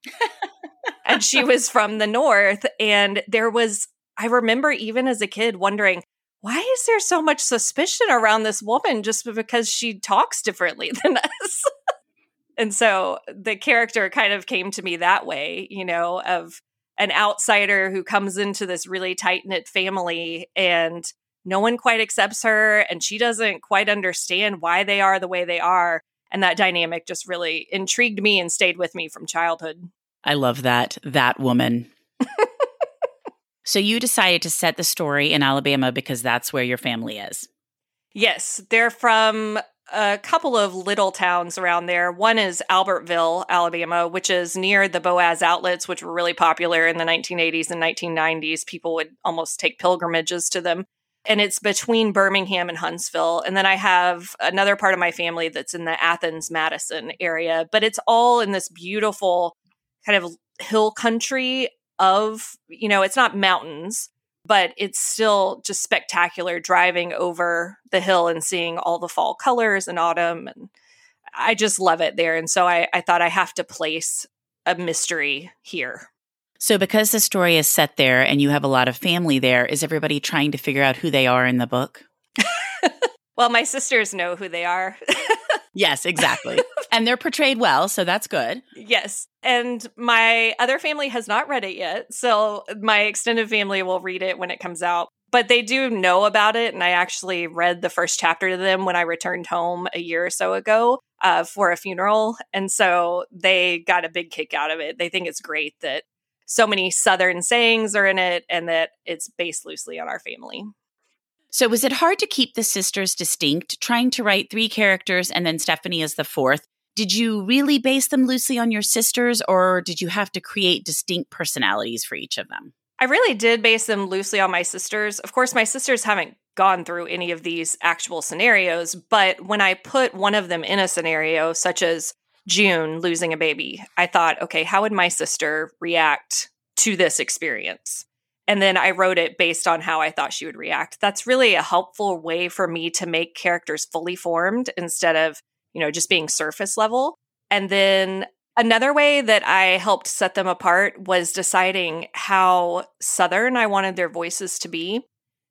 and 1.05 1.23
she 1.23 1.45
was 1.45 1.69
from 1.69 1.99
the 1.99 2.07
North. 2.07 2.65
And 2.81 3.23
there 3.29 3.51
was, 3.51 3.89
I 4.19 4.27
remember 4.27 4.71
even 4.71 5.07
as 5.07 5.21
a 5.21 5.27
kid 5.27 5.57
wondering, 5.57 6.03
why 6.41 6.59
is 6.59 6.87
there 6.87 7.01
so 7.01 7.21
much 7.21 7.41
suspicion 7.41 8.07
around 8.11 8.43
this 8.45 8.63
woman 8.63 9.03
just 9.03 9.25
because 9.35 9.69
she 9.69 9.99
talks 9.99 10.43
differently 10.43 10.93
than 11.03 11.17
us? 11.17 11.65
and 12.57 12.75
so 12.75 13.19
the 13.35 13.57
character 13.57 14.09
kind 14.11 14.33
of 14.33 14.47
came 14.47 14.71
to 14.71 14.83
me 14.83 14.97
that 14.97 15.27
way, 15.27 15.67
you 15.71 15.85
know, 15.85 16.23
of 16.23 16.61
an 16.99 17.13
outsider 17.13 17.91
who 17.91 18.03
comes 18.03 18.39
into 18.39 18.65
this 18.65 18.87
really 18.87 19.15
tight 19.15 19.43
knit 19.45 19.69
family 19.69 20.49
and 20.57 21.13
no 21.47 21.61
one 21.61 21.77
quite 21.77 22.01
accepts 22.01 22.43
her 22.43 22.81
and 22.81 23.03
she 23.03 23.17
doesn't 23.17 23.63
quite 23.63 23.89
understand 23.89 24.61
why 24.61 24.85
they 24.85 25.01
are 25.01 25.19
the 25.19 25.29
way 25.29 25.45
they 25.45 25.61
are. 25.61 26.03
And 26.31 26.43
that 26.43 26.57
dynamic 26.57 27.07
just 27.07 27.29
really 27.29 27.69
intrigued 27.71 28.21
me 28.21 28.41
and 28.41 28.51
stayed 28.51 28.77
with 28.77 28.95
me 28.95 29.09
from 29.09 29.27
childhood. 29.27 29.89
I 30.25 30.35
love 30.35 30.63
that. 30.63 30.99
That 31.05 31.39
woman. 31.39 31.89
so 33.65 33.79
you 33.79 34.01
decided 34.01 34.43
to 34.43 34.51
set 34.51 34.77
the 34.77 34.85
story 34.85 35.33
in 35.33 35.43
Alabama 35.43 35.93
because 35.93 36.21
that's 36.21 36.53
where 36.53 36.65
your 36.65 36.79
family 36.79 37.19
is. 37.19 37.49
Yes, 38.13 38.61
they're 38.71 38.91
from 38.91 39.61
a 39.93 40.19
couple 40.19 40.57
of 40.57 40.75
little 40.75 41.13
towns 41.13 41.59
around 41.59 41.87
there. 41.87 42.11
One 42.11 42.39
is 42.39 42.63
Albertville, 42.69 43.45
Alabama, 43.49 44.09
which 44.09 44.31
is 44.31 44.57
near 44.57 44.89
the 44.89 45.01
Boaz 45.01 45.43
outlets, 45.43 45.87
which 45.87 46.03
were 46.03 46.13
really 46.13 46.35
popular 46.35 46.89
in 46.89 46.99
the 46.99 47.05
1980s 47.05 47.71
and 47.71 47.81
1990s. 47.81 48.67
People 48.67 48.95
would 48.95 49.11
almost 49.25 49.61
take 49.61 49.79
pilgrimages 49.79 50.49
to 50.51 50.61
them. 50.61 50.87
And 51.29 51.41
it's 51.41 51.59
between 51.59 52.13
Birmingham 52.13 52.69
and 52.69 52.79
Huntsville. 52.79 53.43
And 53.47 53.57
then 53.57 53.67
I 53.67 53.75
have 53.75 54.37
another 54.41 54.77
part 54.77 54.95
of 54.95 55.01
my 55.01 55.11
family 55.11 55.49
that's 55.49 55.75
in 55.75 55.85
the 55.85 56.03
Athens, 56.03 56.51
Madison 56.51 57.13
area, 57.21 57.69
but 57.73 57.83
it's 57.83 57.99
all 58.07 58.41
in 58.41 58.53
this 58.53 58.69
beautiful 58.69 59.57
kind 60.05 60.23
of 60.23 60.37
hill 60.61 60.91
country 60.91 61.69
of, 61.99 62.57
you 62.69 62.89
know, 62.89 63.03
it's 63.03 63.17
not 63.17 63.37
mountains, 63.37 64.11
but 64.47 64.73
it's 64.77 64.99
still 64.99 65.63
just 65.65 65.83
spectacular 65.83 66.61
driving 66.61 67.13
over 67.13 67.79
the 67.91 68.01
hill 68.01 68.29
and 68.29 68.43
seeing 68.43 68.79
all 68.79 68.99
the 68.99 69.09
fall 69.09 69.35
colors 69.35 69.89
and 69.89 69.99
autumn 69.99 70.49
and 70.49 70.69
i 71.35 71.55
just 71.55 71.81
love 71.81 72.01
it 72.01 72.17
there 72.17 72.37
and 72.37 72.49
so 72.49 72.67
i, 72.67 72.87
I 72.93 73.01
thought 73.01 73.23
i 73.23 73.29
have 73.29 73.53
to 73.55 73.65
place 73.65 74.27
a 74.65 74.75
mystery 74.75 75.51
here 75.63 76.11
so 76.59 76.79
because 76.79 77.11
the 77.11 77.21
story 77.21 77.57
is 77.57 77.69
set 77.69 77.97
there 77.97 78.23
and 78.23 78.41
you 78.41 78.51
have 78.51 78.65
a 78.65 78.69
lot 78.69 78.89
of 78.89 78.97
family 78.97 79.39
there 79.39 79.67
is 79.67 79.83
everybody 79.83 80.21
trying 80.21 80.51
to 80.53 80.59
figure 80.59 80.83
out 80.83 80.97
who 80.97 81.11
they 81.11 81.27
are 81.27 81.47
in 81.47 81.59
the 81.59 81.67
book 81.67 82.03
well 83.37 83.51
my 83.51 83.65
sisters 83.65 84.15
know 84.15 84.37
who 84.37 84.49
they 84.49 84.65
are 84.65 84.97
yes 85.75 86.07
exactly 86.07 86.59
and 86.97 87.07
they're 87.07 87.19
portrayed 87.19 87.59
well, 87.59 87.89
so 87.89 88.05
that's 88.05 88.27
good. 88.27 88.63
Yes. 88.75 89.29
And 89.43 89.87
my 89.97 90.55
other 90.59 90.79
family 90.79 91.09
has 91.09 91.29
not 91.29 91.47
read 91.47 91.63
it 91.63 91.77
yet. 91.77 92.13
So 92.13 92.65
my 92.81 93.03
extended 93.03 93.51
family 93.51 93.83
will 93.83 94.01
read 94.01 94.23
it 94.23 94.39
when 94.39 94.51
it 94.51 94.61
comes 94.61 94.83
out. 94.83 95.09
But 95.31 95.49
they 95.49 95.61
do 95.61 95.91
know 95.91 96.25
about 96.25 96.57
it. 96.57 96.73
And 96.73 96.83
I 96.83 96.91
actually 96.91 97.49
read 97.49 97.83
the 97.83 97.91
first 97.91 98.19
chapter 98.19 98.49
to 98.49 98.57
them 98.57 98.87
when 98.87 98.97
I 98.97 99.03
returned 99.03 99.47
home 99.47 99.89
a 99.93 99.99
year 99.99 100.25
or 100.25 100.31
so 100.31 100.55
ago 100.55 101.01
uh, 101.21 101.45
for 101.45 101.71
a 101.71 101.77
funeral. 101.77 102.37
And 102.55 102.71
so 102.71 103.27
they 103.31 103.81
got 103.81 104.07
a 104.07 104.09
big 104.09 104.31
kick 104.31 104.55
out 104.55 104.71
of 104.71 104.81
it. 104.81 104.99
They 104.99 105.11
think 105.11 105.27
it's 105.27 105.41
great 105.41 105.75
that 105.83 106.05
so 106.47 106.67
many 106.67 106.91
Southern 106.91 107.43
sayings 107.43 107.95
are 107.95 108.07
in 108.07 108.19
it 108.19 108.45
and 108.49 108.69
that 108.69 108.91
it's 109.05 109.29
based 109.29 109.67
loosely 109.67 109.99
on 109.99 110.09
our 110.09 110.21
family. 110.21 110.65
So, 111.51 111.69
was 111.69 111.85
it 111.85 111.93
hard 111.93 112.19
to 112.19 112.27
keep 112.27 112.55
the 112.55 112.63
sisters 112.63 113.15
distinct, 113.15 113.81
trying 113.81 114.11
to 114.13 114.23
write 114.23 114.51
three 114.51 114.69
characters 114.69 115.31
and 115.31 115.47
then 115.47 115.59
Stephanie 115.59 116.03
as 116.03 116.15
the 116.15 116.25
fourth? 116.25 116.67
did 116.97 117.13
you 117.13 117.45
really 117.45 117.79
base 117.79 118.09
them 118.09 118.27
loosely 118.27 118.59
on 118.59 118.73
your 118.73 118.83
sisters 118.83 119.43
or 119.47 119.83
did 119.83 120.01
you 120.01 120.09
have 120.09 120.33
to 120.33 120.41
create 120.41 120.85
distinct 120.85 121.31
personalities 121.31 122.05
for 122.05 122.17
each 122.17 122.39
of 122.39 122.49
them? 122.49 122.73
I 122.99 123.05
really 123.05 123.35
did 123.35 123.63
base 123.63 123.85
them 123.85 124.07
loosely 124.07 124.41
on 124.41 124.51
my 124.51 124.63
sisters. 124.63 125.19
Of 125.19 125.33
course, 125.33 125.55
my 125.55 125.65
sisters 125.65 126.03
haven't 126.03 126.39
gone 126.55 126.87
through 126.87 127.07
any 127.07 127.31
of 127.31 127.43
these 127.43 127.77
actual 127.83 128.23
scenarios, 128.23 128.95
but 128.95 129.43
when 129.43 129.61
I 129.61 129.75
put 129.75 130.15
one 130.15 130.35
of 130.35 130.49
them 130.49 130.65
in 130.65 130.79
a 130.79 130.89
scenario, 130.89 131.53
such 131.53 131.83
as 131.83 132.15
June 132.47 133.01
losing 133.01 133.33
a 133.33 133.37
baby, 133.37 133.83
I 133.97 134.07
thought, 134.07 134.41
okay, 134.43 134.63
how 134.63 134.83
would 134.83 134.93
my 134.93 135.09
sister 135.09 135.73
react 135.81 136.51
to 136.79 136.97
this 136.97 137.19
experience? 137.19 138.05
And 138.49 138.63
then 138.63 138.77
I 138.77 138.93
wrote 138.93 139.19
it 139.19 139.39
based 139.39 139.67
on 139.67 139.81
how 139.81 140.01
I 140.01 140.11
thought 140.11 140.33
she 140.33 140.47
would 140.47 140.57
react. 140.57 141.01
That's 141.01 141.27
really 141.27 141.55
a 141.55 141.63
helpful 141.63 142.21
way 142.21 142.49
for 142.49 142.69
me 142.69 142.91
to 142.91 143.07
make 143.07 143.35
characters 143.35 143.85
fully 143.85 144.15
formed 144.15 144.71
instead 144.77 145.17
of, 145.17 145.41
you 145.73 145.81
know, 145.81 145.91
just 145.91 146.09
being 146.09 146.29
surface 146.29 146.77
level. 146.77 147.17
And 147.51 147.69
then 147.69 148.27
another 148.57 148.95
way 148.95 149.21
that 149.21 149.47
I 149.47 149.79
helped 149.79 150.07
set 150.07 150.35
them 150.35 150.47
apart 150.47 151.09
was 151.09 151.33
deciding 151.33 152.07
how 152.13 152.85
Southern 153.01 153.57
I 153.57 153.67
wanted 153.67 153.97
their 153.97 154.09
voices 154.09 154.59
to 154.61 154.69
be. 154.69 155.01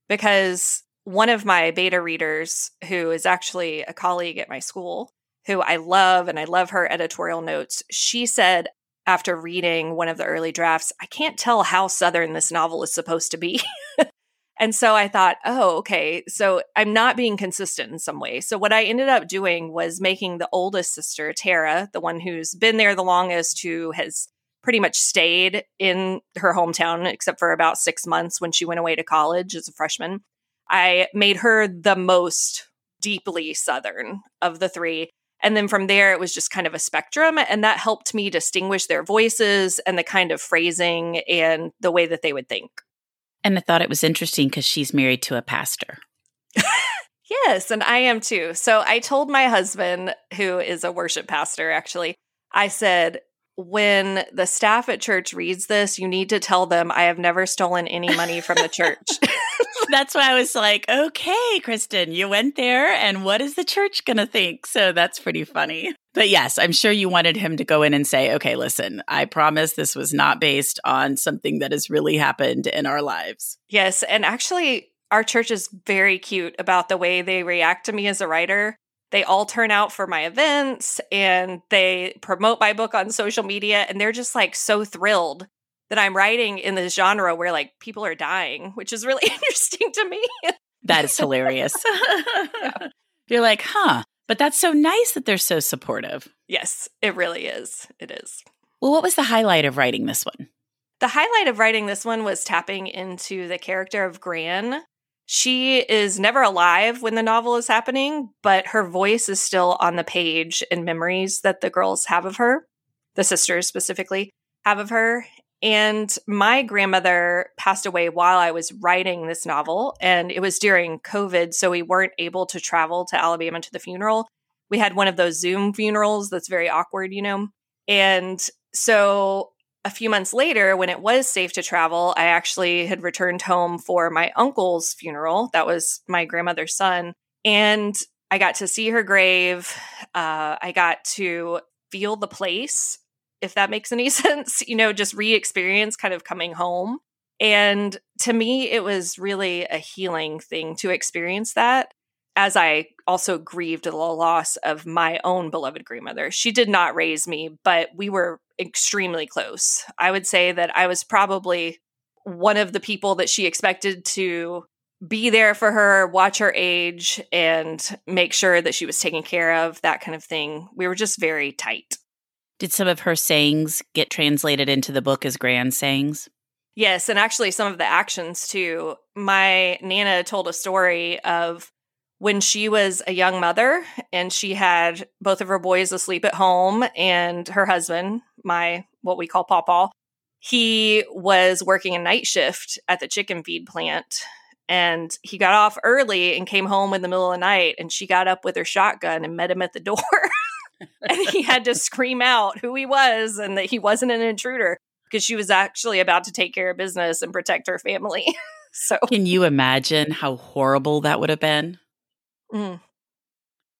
Because 0.07 0.83
one 1.03 1.29
of 1.29 1.45
my 1.45 1.71
beta 1.71 2.01
readers, 2.01 2.71
who 2.87 3.11
is 3.11 3.25
actually 3.25 3.81
a 3.81 3.93
colleague 3.93 4.37
at 4.37 4.49
my 4.49 4.59
school, 4.59 5.11
who 5.47 5.61
I 5.61 5.77
love 5.77 6.27
and 6.27 6.39
I 6.39 6.45
love 6.45 6.71
her 6.71 6.91
editorial 6.91 7.41
notes, 7.41 7.83
she 7.91 8.25
said, 8.25 8.67
after 9.07 9.35
reading 9.35 9.95
one 9.95 10.07
of 10.07 10.17
the 10.17 10.25
early 10.25 10.51
drafts, 10.51 10.91
I 11.01 11.05
can't 11.05 11.37
tell 11.37 11.63
how 11.63 11.87
Southern 11.87 12.33
this 12.33 12.51
novel 12.51 12.81
is 12.83 12.93
supposed 12.93 13.31
to 13.31 13.37
be. 13.37 13.61
and 14.59 14.73
so 14.73 14.95
I 14.95 15.07
thought, 15.07 15.37
oh, 15.45 15.77
okay. 15.77 16.23
So 16.27 16.63
I'm 16.75 16.91
not 16.91 17.15
being 17.15 17.37
consistent 17.37 17.91
in 17.91 17.99
some 17.99 18.19
way. 18.19 18.41
So 18.41 18.57
what 18.57 18.73
I 18.73 18.83
ended 18.83 19.09
up 19.09 19.27
doing 19.27 19.71
was 19.71 20.01
making 20.01 20.37
the 20.37 20.49
oldest 20.51 20.93
sister, 20.95 21.33
Tara, 21.33 21.89
the 21.93 21.99
one 21.99 22.19
who's 22.19 22.55
been 22.55 22.77
there 22.77 22.95
the 22.95 23.03
longest, 23.03 23.61
who 23.61 23.91
has 23.91 24.27
pretty 24.63 24.79
much 24.79 24.97
stayed 24.97 25.63
in 25.77 26.21
her 26.37 26.55
hometown, 26.55 27.05
except 27.05 27.37
for 27.37 27.51
about 27.51 27.77
six 27.77 28.07
months 28.07 28.41
when 28.41 28.51
she 28.51 28.65
went 28.65 28.79
away 28.79 28.95
to 28.95 29.03
college 29.03 29.55
as 29.55 29.67
a 29.67 29.71
freshman. 29.71 30.21
I 30.67 31.09
made 31.13 31.37
her 31.37 31.67
the 31.67 31.95
most 31.95 32.67
deeply 32.99 33.53
Southern 33.53 34.21
of 34.41 34.59
the 34.59 34.67
three. 34.67 35.11
And 35.45 35.55
then 35.55 35.67
from 35.67 35.85
there, 35.85 36.11
it 36.11 36.19
was 36.19 36.33
just 36.33 36.49
kind 36.49 36.65
of 36.65 36.73
a 36.73 36.79
spectrum. 36.79 37.37
And 37.37 37.63
that 37.63 37.77
helped 37.77 38.15
me 38.15 38.31
distinguish 38.31 38.87
their 38.87 39.03
voices 39.03 39.77
and 39.85 39.95
the 39.95 40.03
kind 40.03 40.31
of 40.31 40.41
phrasing 40.41 41.19
and 41.29 41.71
the 41.79 41.91
way 41.91 42.07
that 42.07 42.23
they 42.23 42.33
would 42.33 42.49
think. 42.49 42.71
And 43.43 43.55
I 43.55 43.61
thought 43.61 43.83
it 43.83 43.89
was 43.89 44.03
interesting 44.03 44.47
because 44.47 44.65
she's 44.65 44.91
married 44.91 45.21
to 45.21 45.37
a 45.37 45.43
pastor. 45.43 45.99
yes, 47.45 47.69
and 47.69 47.83
I 47.83 47.97
am 47.97 48.21
too. 48.21 48.55
So 48.55 48.83
I 48.87 48.97
told 48.97 49.29
my 49.29 49.45
husband, 49.45 50.15
who 50.35 50.57
is 50.57 50.83
a 50.83 50.91
worship 50.91 51.27
pastor, 51.27 51.69
actually, 51.69 52.15
I 52.51 52.67
said, 52.67 53.19
when 53.55 54.25
the 54.33 54.47
staff 54.47 54.89
at 54.89 54.99
church 54.99 55.31
reads 55.31 55.67
this, 55.67 55.99
you 55.99 56.07
need 56.07 56.29
to 56.29 56.39
tell 56.39 56.65
them 56.65 56.91
I 56.91 57.03
have 57.03 57.19
never 57.19 57.45
stolen 57.45 57.87
any 57.87 58.13
money 58.15 58.41
from 58.41 58.55
the 58.55 58.67
church. 58.67 59.19
that's 59.89 60.15
why 60.15 60.31
I 60.31 60.35
was 60.35 60.55
like, 60.55 60.85
okay, 60.89 61.59
Kristen, 61.63 62.11
you 62.11 62.27
went 62.29 62.55
there, 62.55 62.91
and 62.93 63.23
what 63.23 63.41
is 63.41 63.55
the 63.55 63.63
church 63.63 64.05
going 64.05 64.17
to 64.17 64.25
think? 64.25 64.65
So 64.65 64.91
that's 64.91 65.19
pretty 65.19 65.43
funny. 65.43 65.93
But 66.13 66.29
yes, 66.29 66.57
I'm 66.57 66.71
sure 66.71 66.91
you 66.91 67.09
wanted 67.09 67.35
him 67.35 67.57
to 67.57 67.65
go 67.65 67.83
in 67.83 67.93
and 67.93 68.07
say, 68.07 68.33
okay, 68.35 68.55
listen, 68.55 69.01
I 69.07 69.25
promise 69.25 69.73
this 69.73 69.95
was 69.95 70.13
not 70.13 70.39
based 70.39 70.79
on 70.85 71.17
something 71.17 71.59
that 71.59 71.71
has 71.71 71.89
really 71.89 72.17
happened 72.17 72.67
in 72.67 72.85
our 72.85 73.01
lives. 73.01 73.57
Yes. 73.69 74.01
And 74.03 74.23
actually, 74.23 74.91
our 75.11 75.23
church 75.23 75.51
is 75.51 75.69
very 75.85 76.17
cute 76.17 76.55
about 76.57 76.87
the 76.87 76.97
way 76.97 77.21
they 77.21 77.43
react 77.43 77.87
to 77.87 77.93
me 77.93 78.07
as 78.07 78.21
a 78.21 78.27
writer 78.27 78.77
they 79.11 79.23
all 79.23 79.45
turn 79.45 79.71
out 79.71 79.93
for 79.93 80.07
my 80.07 80.25
events 80.25 80.99
and 81.09 81.61
they 81.69 82.17
promote 82.21 82.59
my 82.59 82.73
book 82.73 82.93
on 82.93 83.09
social 83.11 83.43
media 83.43 83.85
and 83.87 83.99
they're 83.99 84.11
just 84.11 84.35
like 84.35 84.55
so 84.55 84.83
thrilled 84.83 85.47
that 85.89 85.99
I'm 85.99 86.15
writing 86.15 86.57
in 86.57 86.75
this 86.75 86.95
genre 86.95 87.35
where 87.35 87.51
like 87.51 87.71
people 87.79 88.05
are 88.05 88.15
dying, 88.15 88.71
which 88.75 88.93
is 88.93 89.05
really 89.05 89.27
interesting 89.31 89.91
to 89.91 90.09
me. 90.09 90.21
that 90.83 91.05
is 91.05 91.17
hilarious. 91.17 91.73
yeah. 92.61 92.87
You're 93.27 93.41
like, 93.41 93.63
huh, 93.63 94.03
but 94.27 94.37
that's 94.37 94.59
so 94.59 94.71
nice 94.71 95.13
that 95.13 95.25
they're 95.25 95.37
so 95.37 95.59
supportive. 95.59 96.27
Yes, 96.47 96.89
it 97.01 97.15
really 97.15 97.47
is. 97.47 97.87
It 97.99 98.11
is. 98.11 98.43
Well, 98.81 98.91
what 98.91 99.03
was 99.03 99.15
the 99.15 99.23
highlight 99.23 99.65
of 99.65 99.77
writing 99.77 100.05
this 100.05 100.25
one? 100.25 100.49
The 100.99 101.07
highlight 101.09 101.47
of 101.47 101.59
writing 101.59 101.87
this 101.87 102.05
one 102.05 102.23
was 102.23 102.43
tapping 102.43 102.87
into 102.87 103.47
the 103.47 103.57
character 103.57 104.05
of 104.05 104.21
Gran 104.21 104.81
she 105.25 105.79
is 105.79 106.19
never 106.19 106.41
alive 106.43 107.01
when 107.01 107.15
the 107.15 107.23
novel 107.23 107.55
is 107.55 107.67
happening, 107.67 108.29
but 108.43 108.67
her 108.67 108.87
voice 108.87 109.27
is 109.27 109.39
still 109.39 109.75
on 109.79 109.95
the 109.95 110.03
page 110.03 110.63
in 110.69 110.85
memories 110.85 111.41
that 111.41 111.61
the 111.61 111.71
girls 111.71 112.05
have 112.05 112.25
of 112.25 112.37
her, 112.37 112.67
the 113.15 113.23
sisters 113.23 113.65
specifically 113.65 114.29
have 114.65 114.77
of 114.77 114.91
her. 114.91 115.25
And 115.65 116.15
my 116.27 116.61
grandmother 116.61 117.47
passed 117.57 117.87
away 117.87 118.09
while 118.09 118.37
I 118.37 118.51
was 118.51 118.71
writing 118.71 119.25
this 119.25 119.47
novel, 119.47 119.97
and 119.99 120.31
it 120.31 120.39
was 120.39 120.59
during 120.59 120.99
COVID, 120.99 121.55
so 121.55 121.71
we 121.71 121.81
weren't 121.81 122.13
able 122.19 122.45
to 122.45 122.59
travel 122.59 123.05
to 123.05 123.19
Alabama 123.19 123.59
to 123.59 123.71
the 123.71 123.79
funeral. 123.79 124.27
We 124.69 124.77
had 124.77 124.95
one 124.95 125.07
of 125.07 125.15
those 125.15 125.41
Zoom 125.41 125.73
funerals 125.73 126.29
that's 126.29 126.49
very 126.49 126.69
awkward, 126.69 127.13
you 127.13 127.23
know? 127.23 127.47
And 127.87 128.39
so 128.75 129.53
a 129.83 129.89
few 129.89 130.07
months 130.07 130.35
later, 130.35 130.77
when 130.77 130.89
it 130.89 131.01
was 131.01 131.27
safe 131.27 131.53
to 131.53 131.63
travel, 131.63 132.13
I 132.15 132.25
actually 132.25 132.85
had 132.85 133.01
returned 133.01 133.41
home 133.41 133.79
for 133.79 134.11
my 134.11 134.31
uncle's 134.35 134.93
funeral. 134.93 135.49
That 135.53 135.65
was 135.65 136.01
my 136.07 136.25
grandmother's 136.25 136.75
son. 136.75 137.13
And 137.43 137.95
I 138.29 138.37
got 138.37 138.55
to 138.55 138.67
see 138.67 138.89
her 138.89 139.01
grave. 139.01 139.75
Uh, 140.13 140.57
I 140.61 140.73
got 140.75 141.03
to 141.15 141.61
feel 141.91 142.17
the 142.17 142.27
place, 142.27 142.99
if 143.45 143.53
that 143.55 143.69
makes 143.69 143.91
any 143.91 144.09
sense, 144.23 144.61
you 144.67 144.75
know, 144.75 144.91
just 144.91 145.13
re 145.13 145.33
experience 145.33 145.95
kind 145.95 146.13
of 146.13 146.23
coming 146.23 146.53
home. 146.53 146.99
And 147.39 147.97
to 148.21 148.33
me, 148.33 148.69
it 148.69 148.83
was 148.83 149.19
really 149.19 149.65
a 149.65 149.77
healing 149.77 150.39
thing 150.39 150.75
to 150.77 150.89
experience 150.89 151.53
that 151.53 151.93
as 152.35 152.55
I 152.55 152.87
also 153.07 153.37
grieved 153.37 153.85
the 153.85 153.95
loss 153.95 154.57
of 154.57 154.85
my 154.85 155.19
own 155.23 155.49
beloved 155.51 155.85
grandmother. 155.85 156.31
She 156.31 156.51
did 156.51 156.67
not 156.67 156.95
raise 156.95 157.27
me, 157.27 157.57
but 157.63 157.89
we 157.95 158.09
were 158.09 158.39
extremely 158.59 159.25
close. 159.25 159.85
I 159.97 160.11
would 160.11 160.27
say 160.27 160.51
that 160.51 160.75
I 160.75 160.87
was 160.87 161.03
probably 161.03 161.79
one 162.23 162.57
of 162.57 162.73
the 162.73 162.79
people 162.79 163.15
that 163.15 163.29
she 163.29 163.45
expected 163.45 164.03
to 164.05 164.65
be 165.05 165.29
there 165.29 165.53
for 165.53 165.71
her, 165.71 166.07
watch 166.07 166.39
her 166.39 166.53
age, 166.55 167.21
and 167.31 167.97
make 168.07 168.33
sure 168.33 168.61
that 168.61 168.73
she 168.73 168.85
was 168.85 168.99
taken 168.99 169.23
care 169.23 169.65
of, 169.65 169.81
that 169.81 170.01
kind 170.01 170.15
of 170.15 170.23
thing. 170.23 170.67
We 170.75 170.87
were 170.87 170.95
just 170.95 171.19
very 171.19 171.51
tight. 171.51 171.97
Did 172.59 172.71
some 172.71 172.87
of 172.87 173.01
her 173.01 173.15
sayings 173.15 173.81
get 173.93 174.09
translated 174.09 174.69
into 174.69 174.91
the 174.91 175.01
book 175.01 175.25
as 175.25 175.37
grand 175.37 175.73
sayings? 175.73 176.29
Yes, 176.75 177.09
and 177.09 177.17
actually 177.19 177.51
some 177.51 177.71
of 177.71 177.77
the 177.77 177.85
actions 177.85 178.47
too. 178.47 178.95
My 179.15 179.77
Nana 179.81 180.23
told 180.23 180.47
a 180.47 180.53
story 180.53 181.19
of 181.21 181.71
when 182.19 182.41
she 182.41 182.69
was 182.69 183.01
a 183.07 183.13
young 183.13 183.39
mother 183.39 183.83
and 184.11 184.31
she 184.31 184.53
had 184.53 185.07
both 185.21 185.41
of 185.41 185.47
her 185.47 185.59
boys 185.59 185.91
asleep 185.91 186.25
at 186.25 186.33
home 186.33 186.85
and 186.95 187.47
her 187.49 187.65
husband, 187.65 188.21
my 188.43 188.85
what 189.01 189.17
we 189.17 189.27
call 189.27 189.43
Pawpaw, 189.43 189.89
he 190.39 191.03
was 191.09 191.63
working 191.63 191.95
a 191.95 191.99
night 191.99 192.25
shift 192.25 192.79
at 192.87 192.99
the 192.99 193.07
chicken 193.07 193.43
feed 193.43 193.65
plant 193.65 194.23
and 194.67 195.17
he 195.21 195.37
got 195.37 195.53
off 195.53 195.77
early 195.83 196.37
and 196.37 196.47
came 196.47 196.65
home 196.65 196.93
in 196.93 197.01
the 197.01 197.07
middle 197.07 197.31
of 197.31 197.35
the 197.35 197.39
night 197.39 197.75
and 197.77 197.91
she 197.91 198.07
got 198.07 198.27
up 198.27 198.43
with 198.43 198.55
her 198.55 198.65
shotgun 198.65 199.23
and 199.23 199.35
met 199.35 199.51
him 199.51 199.61
at 199.61 199.73
the 199.73 199.79
door. 199.81 199.97
and 201.09 201.29
he 201.29 201.41
had 201.41 201.65
to 201.65 201.75
scream 201.75 202.21
out 202.21 202.59
who 202.59 202.75
he 202.75 202.85
was 202.85 203.37
and 203.37 203.57
that 203.57 203.65
he 203.65 203.79
wasn't 203.79 204.11
an 204.11 204.21
intruder 204.21 204.77
because 205.05 205.23
she 205.23 205.35
was 205.35 205.49
actually 205.49 205.99
about 205.99 206.23
to 206.25 206.31
take 206.31 206.53
care 206.53 206.71
of 206.71 206.77
business 206.77 207.21
and 207.21 207.31
protect 207.31 207.67
her 207.67 207.79
family. 207.79 208.25
so 208.73 208.97
Can 209.07 209.25
you 209.25 209.43
imagine 209.43 210.11
how 210.11 210.35
horrible 210.35 211.01
that 211.01 211.19
would 211.19 211.29
have 211.29 211.39
been? 211.39 211.79
Mm. 212.53 212.79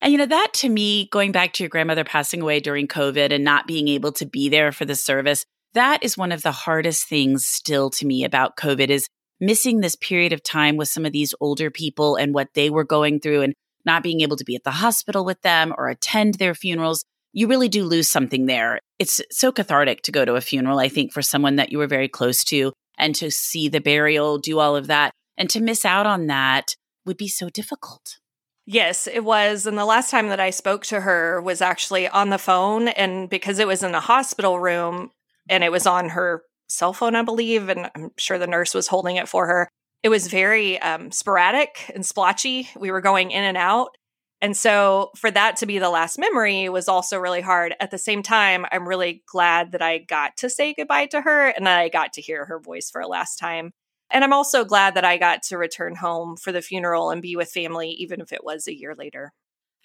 And, 0.02 0.12
you 0.12 0.18
know, 0.18 0.25
that 0.25 0.54
to 0.56 0.70
me, 0.70 1.08
going 1.12 1.32
back 1.32 1.54
to 1.54 1.64
your 1.64 1.70
grandmother 1.70 2.04
passing 2.04 2.42
away 2.42 2.60
during 2.60 2.88
COVID 2.88 3.32
and 3.32 3.44
not 3.44 3.68
being 3.68 3.88
able 3.88 4.12
to 4.14 4.25
be 4.25 4.50
there 4.50 4.72
for 4.72 4.86
the 4.86 4.96
service, 4.96 5.46
that 5.74 6.04
is 6.04 6.18
one 6.18 6.32
of 6.32 6.44
the 6.44 6.52
hardest 6.52 7.08
things 7.08 7.46
still 7.46 7.90
to 7.92 8.06
me 8.06 8.24
about 8.24 8.56
COVID 8.56 8.90
is 8.90 9.10
missing 9.40 9.82
this 9.82 9.96
period 9.96 10.32
of 10.32 10.44
time 10.44 10.78
with 10.78 10.88
some 10.88 11.06
of 11.06 11.12
these 11.12 11.34
older 11.42 11.70
people 11.70 12.16
and 12.16 12.34
what 12.34 12.54
they 12.54 12.70
were 12.70 12.84
going 12.84 13.20
through 13.20 13.42
and 13.42 13.54
not 13.86 14.04
being 14.04 14.22
able 14.22 14.38
to 14.38 14.46
be 14.46 14.56
at 14.56 14.63
the 14.63 14.72
hospital 14.72 15.25
with 15.25 15.42
them 15.42 15.74
or 15.77 15.89
attend 15.89 16.36
their 16.36 16.56
funerals. 16.56 17.06
You 17.34 17.48
really 17.48 17.70
do 17.70 17.84
lose 17.84 18.10
something 18.10 18.46
there. 18.46 18.80
It's 18.98 19.22
so 19.32 19.51
cathartic 19.51 20.01
to 20.04 20.12
go 20.12 20.25
to 20.25 20.36
a 20.36 20.42
funeral, 20.42 20.80
I 20.80 20.89
think, 20.89 21.12
for 21.12 21.22
someone 21.22 21.58
that 21.58 21.72
you 21.72 21.77
were 21.77 21.88
very 21.88 22.08
close 22.08 22.44
to 22.46 22.72
and 22.98 23.13
to 23.15 23.30
see 23.30 23.68
the 23.68 23.82
burial, 23.82 24.38
do 24.38 24.60
all 24.60 24.75
of 24.75 24.88
that. 24.88 25.12
And 25.38 25.50
to 25.50 25.62
miss 25.62 25.84
out 25.84 26.06
on 26.06 26.27
that 26.27 26.75
would 27.06 27.18
be 27.18 27.27
so 27.27 27.50
difficult. 27.50 28.20
Yes, 28.65 29.06
it 29.06 29.24
was. 29.24 29.68
And 29.68 29.77
the 29.77 29.86
last 29.86 30.10
time 30.10 30.30
that 30.30 30.39
I 30.39 30.50
spoke 30.50 30.86
to 30.86 31.01
her 31.01 31.42
was 31.42 31.62
actually 31.62 32.08
on 32.08 32.30
the 32.30 32.38
phone. 32.38 32.88
And 32.88 33.30
because 33.30 33.60
it 33.60 33.68
was 33.68 33.84
in 33.84 33.92
the 33.92 34.00
hospital 34.00 34.60
room 34.60 35.12
and 35.50 35.63
it 35.63 35.72
was 35.72 35.86
on 35.86 36.10
her 36.10 36.42
cell 36.68 36.94
phone, 36.94 37.15
I 37.15 37.22
believe, 37.22 37.70
and 37.70 37.92
I'm 37.96 38.12
sure 38.18 38.39
the 38.39 38.48
nurse 38.48 38.74
was 38.74 38.88
holding 38.88 39.18
it 39.18 39.27
for 39.27 39.46
her, 39.46 39.70
it 40.06 40.10
was 40.10 40.28
very 40.28 40.80
um, 40.82 41.10
sporadic 41.10 41.92
and 41.96 42.06
splotchy. 42.06 42.70
We 42.78 42.92
were 42.92 43.02
going 43.02 43.32
in 43.32 43.44
and 43.44 43.58
out. 43.58 43.98
And 44.40 44.56
so 44.56 45.10
for 45.16 45.32
that 45.32 45.56
to 45.58 45.66
be 45.66 45.80
the 45.80 45.90
last 45.90 46.20
memory 46.20 46.70
was 46.70 46.88
also 46.88 47.18
really 47.18 47.42
hard. 47.42 47.74
At 47.80 47.90
the 47.90 47.98
same 47.98 48.22
time, 48.22 48.68
I'm 48.72 48.88
really 48.88 49.24
glad 49.28 49.72
that 49.72 49.82
I 49.82 49.98
got 49.98 50.38
to 50.38 50.50
say 50.50 50.76
goodbye 50.76 51.08
to 51.08 51.22
her 51.22 51.48
and 51.48 51.66
that 51.66 51.80
I 51.80 51.90
got 51.90 52.14
to 52.14 52.22
hear 52.22 52.46
her 52.46 52.60
voice 52.60 52.92
for 52.92 53.02
a 53.02 53.08
last 53.08 53.38
time. 53.38 53.72
And 54.12 54.24
I'm 54.24 54.32
also 54.32 54.64
glad 54.64 54.94
that 54.94 55.06
I 55.06 55.18
got 55.18 55.42
to 55.48 55.58
return 55.58 55.96
home 55.96 56.38
for 56.38 56.52
the 56.52 56.62
funeral 56.62 57.10
and 57.10 57.20
be 57.20 57.36
with 57.36 57.50
family, 57.50 57.90
even 57.98 58.22
if 58.22 58.32
it 58.32 58.44
was 58.44 58.68
a 58.68 58.78
year 58.78 58.94
later. 58.94 59.34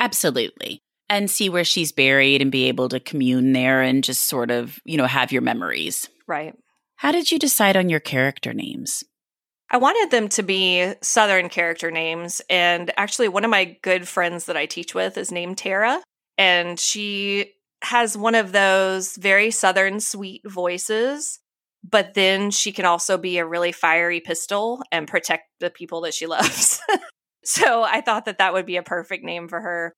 Absolutely. 0.00 0.82
And 1.08 1.30
see 1.30 1.48
where 1.48 1.64
she's 1.64 1.92
buried 1.92 2.42
and 2.42 2.52
be 2.52 2.64
able 2.64 2.90
to 2.90 3.00
commune 3.00 3.54
there 3.54 3.80
and 3.80 4.04
just 4.04 4.24
sort 4.24 4.50
of, 4.50 4.80
you 4.84 4.98
know, 4.98 5.06
have 5.06 5.32
your 5.32 5.40
memories. 5.40 6.10
Right. 6.28 6.54
How 6.96 7.10
did 7.10 7.32
you 7.32 7.38
decide 7.38 7.78
on 7.78 7.88
your 7.88 8.00
character 8.00 8.52
names? 8.52 9.02
I 9.70 9.76
wanted 9.76 10.10
them 10.10 10.28
to 10.30 10.42
be 10.42 10.94
Southern 11.00 11.48
character 11.48 11.90
names. 11.90 12.42
And 12.50 12.90
actually, 12.96 13.28
one 13.28 13.44
of 13.44 13.50
my 13.50 13.76
good 13.82 14.08
friends 14.08 14.46
that 14.46 14.56
I 14.56 14.66
teach 14.66 14.94
with 14.94 15.16
is 15.16 15.30
named 15.30 15.58
Tara. 15.58 16.02
And 16.36 16.78
she 16.78 17.52
has 17.82 18.16
one 18.16 18.34
of 18.34 18.52
those 18.52 19.16
very 19.16 19.50
Southern 19.50 20.00
sweet 20.00 20.42
voices. 20.44 21.38
But 21.88 22.14
then 22.14 22.50
she 22.50 22.72
can 22.72 22.84
also 22.84 23.16
be 23.16 23.38
a 23.38 23.46
really 23.46 23.72
fiery 23.72 24.20
pistol 24.20 24.82
and 24.90 25.08
protect 25.08 25.44
the 25.60 25.70
people 25.70 26.00
that 26.02 26.14
she 26.14 26.26
loves. 26.26 26.80
so 27.44 27.84
I 27.84 28.00
thought 28.00 28.24
that 28.24 28.38
that 28.38 28.52
would 28.52 28.66
be 28.66 28.76
a 28.76 28.82
perfect 28.82 29.24
name 29.24 29.48
for 29.48 29.60
her. 29.60 29.94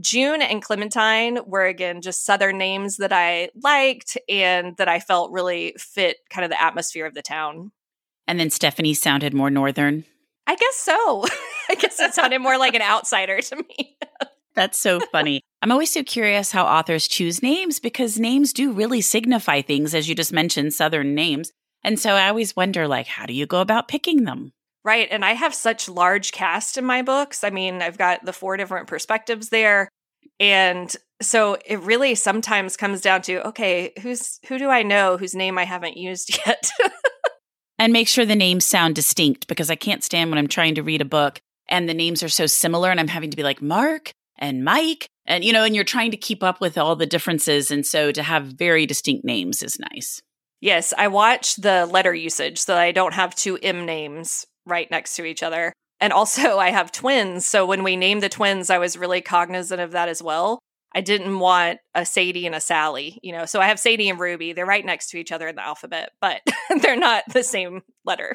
June 0.00 0.40
and 0.40 0.62
Clementine 0.62 1.38
were 1.46 1.66
again 1.66 2.00
just 2.00 2.24
Southern 2.24 2.56
names 2.56 2.96
that 2.96 3.12
I 3.12 3.50
liked 3.62 4.16
and 4.26 4.74
that 4.78 4.88
I 4.88 5.00
felt 5.00 5.32
really 5.32 5.74
fit 5.78 6.16
kind 6.30 6.44
of 6.44 6.50
the 6.50 6.60
atmosphere 6.60 7.04
of 7.04 7.12
the 7.12 7.20
town. 7.20 7.72
And 8.26 8.38
then 8.38 8.50
Stephanie 8.50 8.94
sounded 8.94 9.34
more 9.34 9.50
northern. 9.50 10.04
I 10.46 10.54
guess 10.54 10.76
so. 10.76 11.24
I 11.70 11.74
guess 11.74 12.00
it 12.00 12.14
sounded 12.14 12.40
more 12.40 12.58
like 12.58 12.74
an 12.74 12.82
outsider 12.82 13.40
to 13.40 13.56
me. 13.56 13.96
That's 14.54 14.78
so 14.78 15.00
funny. 15.12 15.40
I'm 15.62 15.72
always 15.72 15.92
so 15.92 16.02
curious 16.02 16.52
how 16.52 16.66
authors 16.66 17.08
choose 17.08 17.42
names 17.42 17.80
because 17.80 18.18
names 18.18 18.52
do 18.52 18.72
really 18.72 19.00
signify 19.00 19.62
things, 19.62 19.94
as 19.94 20.08
you 20.08 20.14
just 20.14 20.32
mentioned, 20.32 20.74
Southern 20.74 21.14
names. 21.14 21.52
And 21.84 21.98
so 21.98 22.14
I 22.14 22.28
always 22.28 22.54
wonder, 22.54 22.86
like, 22.86 23.06
how 23.06 23.26
do 23.26 23.32
you 23.32 23.46
go 23.46 23.60
about 23.60 23.88
picking 23.88 24.24
them? 24.24 24.52
Right. 24.84 25.08
And 25.10 25.24
I 25.24 25.32
have 25.32 25.54
such 25.54 25.88
large 25.88 26.32
cast 26.32 26.76
in 26.76 26.84
my 26.84 27.02
books. 27.02 27.44
I 27.44 27.50
mean, 27.50 27.82
I've 27.82 27.98
got 27.98 28.24
the 28.24 28.32
four 28.32 28.56
different 28.56 28.88
perspectives 28.88 29.48
there. 29.48 29.88
And 30.40 30.94
so 31.20 31.56
it 31.64 31.78
really 31.80 32.14
sometimes 32.14 32.76
comes 32.76 33.00
down 33.00 33.22
to, 33.22 33.46
okay, 33.48 33.92
who's 34.02 34.40
who 34.48 34.58
do 34.58 34.68
I 34.70 34.82
know 34.82 35.16
whose 35.16 35.34
name 35.34 35.56
I 35.56 35.64
haven't 35.64 35.96
used 35.96 36.36
yet? 36.46 36.70
And 37.82 37.92
make 37.92 38.06
sure 38.06 38.24
the 38.24 38.36
names 38.36 38.64
sound 38.64 38.94
distinct 38.94 39.48
because 39.48 39.68
I 39.68 39.74
can't 39.74 40.04
stand 40.04 40.30
when 40.30 40.38
I'm 40.38 40.46
trying 40.46 40.76
to 40.76 40.84
read 40.84 41.00
a 41.00 41.04
book 41.04 41.40
and 41.68 41.88
the 41.88 41.94
names 41.94 42.22
are 42.22 42.28
so 42.28 42.46
similar 42.46 42.92
and 42.92 43.00
I'm 43.00 43.08
having 43.08 43.32
to 43.32 43.36
be 43.36 43.42
like 43.42 43.60
Mark 43.60 44.12
and 44.38 44.64
Mike 44.64 45.08
and 45.26 45.42
you 45.42 45.52
know 45.52 45.64
and 45.64 45.74
you're 45.74 45.82
trying 45.82 46.12
to 46.12 46.16
keep 46.16 46.44
up 46.44 46.60
with 46.60 46.78
all 46.78 46.94
the 46.94 47.06
differences 47.06 47.72
and 47.72 47.84
so 47.84 48.12
to 48.12 48.22
have 48.22 48.44
very 48.44 48.86
distinct 48.86 49.24
names 49.24 49.64
is 49.64 49.80
nice. 49.92 50.22
Yes, 50.60 50.94
I 50.96 51.08
watch 51.08 51.56
the 51.56 51.86
letter 51.86 52.14
usage 52.14 52.58
so 52.58 52.76
I 52.76 52.92
don't 52.92 53.14
have 53.14 53.34
two 53.34 53.58
M 53.60 53.84
names 53.84 54.46
right 54.64 54.88
next 54.88 55.16
to 55.16 55.24
each 55.24 55.42
other. 55.42 55.72
And 55.98 56.12
also 56.12 56.60
I 56.60 56.70
have 56.70 56.92
twins, 56.92 57.46
so 57.46 57.66
when 57.66 57.82
we 57.82 57.96
named 57.96 58.22
the 58.22 58.28
twins 58.28 58.70
I 58.70 58.78
was 58.78 58.96
really 58.96 59.22
cognizant 59.22 59.80
of 59.80 59.90
that 59.90 60.08
as 60.08 60.22
well. 60.22 60.60
I 60.94 61.00
didn't 61.00 61.38
want 61.38 61.80
a 61.94 62.04
Sadie 62.04 62.46
and 62.46 62.54
a 62.54 62.60
Sally, 62.60 63.18
you 63.22 63.32
know. 63.32 63.46
So 63.46 63.60
I 63.60 63.66
have 63.66 63.78
Sadie 63.78 64.08
and 64.08 64.20
Ruby. 64.20 64.52
They're 64.52 64.66
right 64.66 64.84
next 64.84 65.10
to 65.10 65.18
each 65.18 65.32
other 65.32 65.48
in 65.48 65.56
the 65.56 65.64
alphabet, 65.64 66.10
but 66.20 66.42
they're 66.80 66.96
not 66.96 67.24
the 67.32 67.42
same 67.42 67.82
letter. 68.04 68.34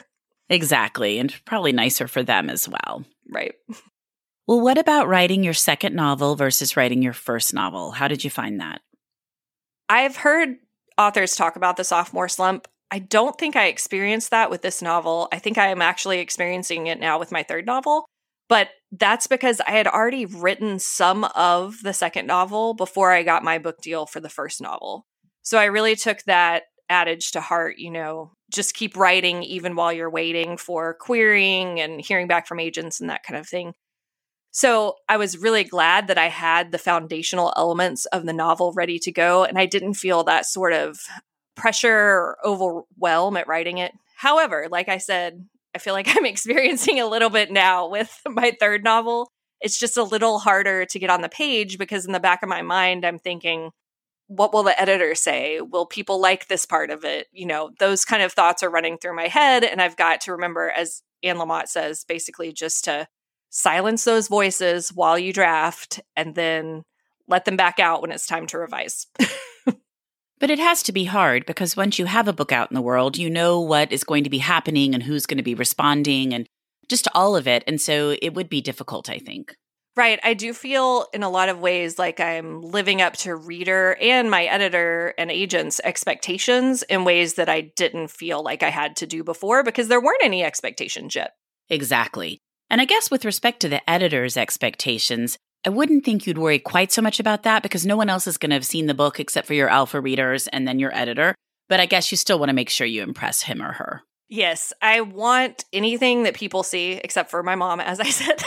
Exactly. 0.49 1.19
And 1.19 1.33
probably 1.45 1.71
nicer 1.71 2.07
for 2.07 2.23
them 2.23 2.49
as 2.49 2.67
well. 2.67 3.03
Right. 3.29 3.53
Well, 4.47 4.61
what 4.61 4.77
about 4.77 5.09
writing 5.09 5.43
your 5.43 5.53
second 5.53 5.93
novel 5.93 6.35
versus 6.35 6.77
writing 6.77 7.03
your 7.03 7.13
first 7.13 7.53
novel? 7.53 7.91
How 7.91 8.07
did 8.07 8.23
you 8.23 8.29
find 8.29 8.61
that? 8.61 8.81
I've 9.89 10.15
heard 10.17 10.55
authors 10.97 11.35
talk 11.35 11.57
about 11.57 11.77
the 11.77 11.83
sophomore 11.83 12.29
slump. 12.29 12.67
I 12.89 12.99
don't 12.99 13.37
think 13.37 13.57
I 13.57 13.67
experienced 13.67 14.31
that 14.31 14.49
with 14.49 14.61
this 14.61 14.81
novel. 14.81 15.27
I 15.33 15.39
think 15.39 15.57
I 15.57 15.67
am 15.67 15.81
actually 15.81 16.19
experiencing 16.19 16.87
it 16.87 16.99
now 16.99 17.19
with 17.19 17.31
my 17.31 17.43
third 17.43 17.65
novel. 17.65 18.05
But 18.49 18.69
that's 18.91 19.27
because 19.27 19.59
I 19.61 19.71
had 19.71 19.87
already 19.87 20.25
written 20.25 20.79
some 20.79 21.25
of 21.35 21.81
the 21.83 21.93
second 21.93 22.27
novel 22.27 22.73
before 22.73 23.11
I 23.11 23.23
got 23.23 23.43
my 23.43 23.57
book 23.57 23.81
deal 23.81 24.05
for 24.05 24.19
the 24.19 24.29
first 24.29 24.61
novel. 24.61 25.05
So 25.41 25.57
I 25.57 25.65
really 25.65 25.95
took 25.95 26.23
that 26.23 26.63
adage 26.89 27.31
to 27.31 27.41
heart, 27.41 27.77
you 27.77 27.91
know, 27.91 28.31
just 28.51 28.73
keep 28.73 28.95
writing 28.95 29.43
even 29.43 29.75
while 29.75 29.91
you're 29.91 30.09
waiting 30.09 30.57
for 30.57 30.93
querying 30.93 31.81
and 31.81 31.99
hearing 31.99 32.27
back 32.27 32.47
from 32.47 32.59
agents 32.59 33.01
and 33.01 33.09
that 33.09 33.23
kind 33.23 33.37
of 33.37 33.47
thing. 33.47 33.73
So 34.51 34.95
I 35.09 35.17
was 35.17 35.37
really 35.37 35.65
glad 35.65 36.07
that 36.07 36.17
I 36.17 36.29
had 36.29 36.71
the 36.71 36.77
foundational 36.77 37.53
elements 37.57 38.05
of 38.07 38.25
the 38.25 38.33
novel 38.33 38.71
ready 38.73 38.97
to 38.99 39.11
go 39.11 39.43
and 39.43 39.57
I 39.59 39.65
didn't 39.65 39.95
feel 39.95 40.23
that 40.23 40.45
sort 40.45 40.73
of 40.73 40.99
pressure 41.55 41.93
or 41.93 42.37
overwhelm 42.45 43.35
at 43.35 43.47
writing 43.47 43.77
it. 43.79 43.91
However, 44.15 44.67
like 44.71 44.89
I 44.89 44.97
said, 44.97 45.45
I 45.77 45.79
feel 45.79 45.93
like 45.93 46.07
I'm 46.17 46.25
experiencing 46.25 46.99
a 46.99 47.05
little 47.05 47.29
bit 47.29 47.51
now 47.51 47.87
with 47.87 48.19
my 48.27 48.51
third 48.59 48.83
novel. 48.83 49.31
It's 49.61 49.79
just 49.79 49.95
a 49.95 50.03
little 50.03 50.39
harder 50.39 50.85
to 50.85 50.99
get 50.99 51.11
on 51.11 51.21
the 51.21 51.29
page 51.29 51.77
because 51.77 52.05
in 52.05 52.13
the 52.13 52.19
back 52.19 52.41
of 52.41 52.49
my 52.49 52.63
mind, 52.63 53.05
I'm 53.05 53.19
thinking, 53.19 53.69
what 54.25 54.53
will 54.53 54.63
the 54.63 54.79
editor 54.79 55.13
say? 55.13 55.61
Will 55.61 55.85
people 55.85 56.19
like 56.19 56.47
this 56.47 56.65
part 56.65 56.89
of 56.89 57.05
it? 57.05 57.27
You 57.31 57.45
know, 57.45 57.69
those 57.79 58.05
kind 58.05 58.23
of 58.23 58.33
thoughts 58.33 58.63
are 58.63 58.71
running 58.71 58.97
through 58.97 59.15
my 59.15 59.27
head. 59.27 59.63
And 59.63 59.81
I've 59.81 59.95
got 59.95 60.21
to 60.21 60.31
remember, 60.31 60.69
as 60.69 61.01
Anne 61.23 61.37
Lamott 61.37 61.67
says, 61.67 62.03
basically 62.07 62.51
just 62.51 62.83
to 62.85 63.07
silence 63.49 64.03
those 64.03 64.27
voices 64.27 64.89
while 64.89 65.17
you 65.17 65.31
draft 65.31 66.01
and 66.15 66.35
then 66.35 66.83
let 67.27 67.45
them 67.45 67.55
back 67.55 67.79
out 67.79 68.01
when 68.01 68.11
it's 68.11 68.27
time 68.27 68.47
to 68.47 68.57
revise. 68.57 69.05
But 70.39 70.51
it 70.51 70.59
has 70.59 70.83
to 70.83 70.91
be 70.91 71.05
hard 71.05 71.45
because 71.45 71.75
once 71.75 71.97
you 71.97 72.05
have 72.05 72.27
a 72.27 72.33
book 72.33 72.51
out 72.51 72.69
in 72.69 72.75
the 72.75 72.81
world, 72.81 73.17
you 73.17 73.29
know 73.29 73.59
what 73.59 73.91
is 73.91 74.03
going 74.03 74.23
to 74.23 74.29
be 74.29 74.37
happening 74.37 74.93
and 74.93 75.03
who's 75.03 75.25
going 75.25 75.37
to 75.37 75.43
be 75.43 75.55
responding 75.55 76.33
and 76.33 76.47
just 76.87 77.07
all 77.13 77.35
of 77.35 77.47
it. 77.47 77.63
And 77.65 77.81
so 77.81 78.15
it 78.21 78.33
would 78.33 78.49
be 78.49 78.61
difficult, 78.61 79.09
I 79.09 79.17
think. 79.17 79.55
Right. 79.95 80.19
I 80.23 80.35
do 80.35 80.53
feel 80.53 81.07
in 81.11 81.23
a 81.23 81.29
lot 81.29 81.49
of 81.49 81.59
ways 81.59 81.97
like 81.97 82.19
I'm 82.19 82.61
living 82.61 83.01
up 83.01 83.13
to 83.17 83.35
reader 83.35 83.97
and 83.99 84.29
my 84.29 84.43
editor 84.43 85.15
and 85.17 85.31
agents' 85.31 85.81
expectations 85.83 86.83
in 86.83 87.03
ways 87.03 87.33
that 87.33 87.49
I 87.49 87.71
didn't 87.75 88.11
feel 88.11 88.43
like 88.43 88.61
I 88.61 88.69
had 88.69 88.95
to 88.97 89.07
do 89.07 89.23
before 89.23 89.63
because 89.63 89.87
there 89.87 89.99
weren't 89.99 90.23
any 90.23 90.43
expectations 90.43 91.15
yet. 91.15 91.31
Exactly. 91.67 92.37
And 92.69 92.79
I 92.79 92.85
guess 92.85 93.09
with 93.09 93.25
respect 93.25 93.59
to 93.61 93.69
the 93.69 93.89
editor's 93.89 94.37
expectations, 94.37 95.39
I 95.67 95.69
wouldn't 95.69 96.05
think 96.05 96.25
you'd 96.25 96.37
worry 96.37 96.59
quite 96.59 96.93
so 96.93 97.01
much 97.01 97.19
about 97.19 97.43
that 97.43 97.61
because 97.61 97.85
no 97.85 97.97
one 97.97 98.07
else 98.07 98.25
is 98.25 98.37
going 98.37 98.51
to 98.51 98.55
have 98.55 98.65
seen 98.65 98.85
the 98.85 98.93
book 98.93 99.19
except 99.19 99.45
for 99.45 99.53
your 99.53 99.67
alpha 99.67 99.99
readers 99.99 100.47
and 100.47 100.65
then 100.65 100.79
your 100.79 100.95
editor. 100.95 101.35
But 101.67 101.81
I 101.81 101.85
guess 101.85 102.09
you 102.09 102.15
still 102.15 102.39
want 102.39 102.47
to 102.47 102.55
make 102.55 102.69
sure 102.69 102.87
you 102.87 103.03
impress 103.03 103.41
him 103.41 103.61
or 103.61 103.73
her. 103.73 104.03
Yes, 104.29 104.71
I 104.81 105.01
want 105.01 105.65
anything 105.73 106.23
that 106.23 106.35
people 106.35 106.63
see, 106.63 106.93
except 106.93 107.29
for 107.29 107.43
my 107.43 107.55
mom, 107.55 107.81
as 107.81 107.99
I 107.99 108.05
said, 108.11 108.41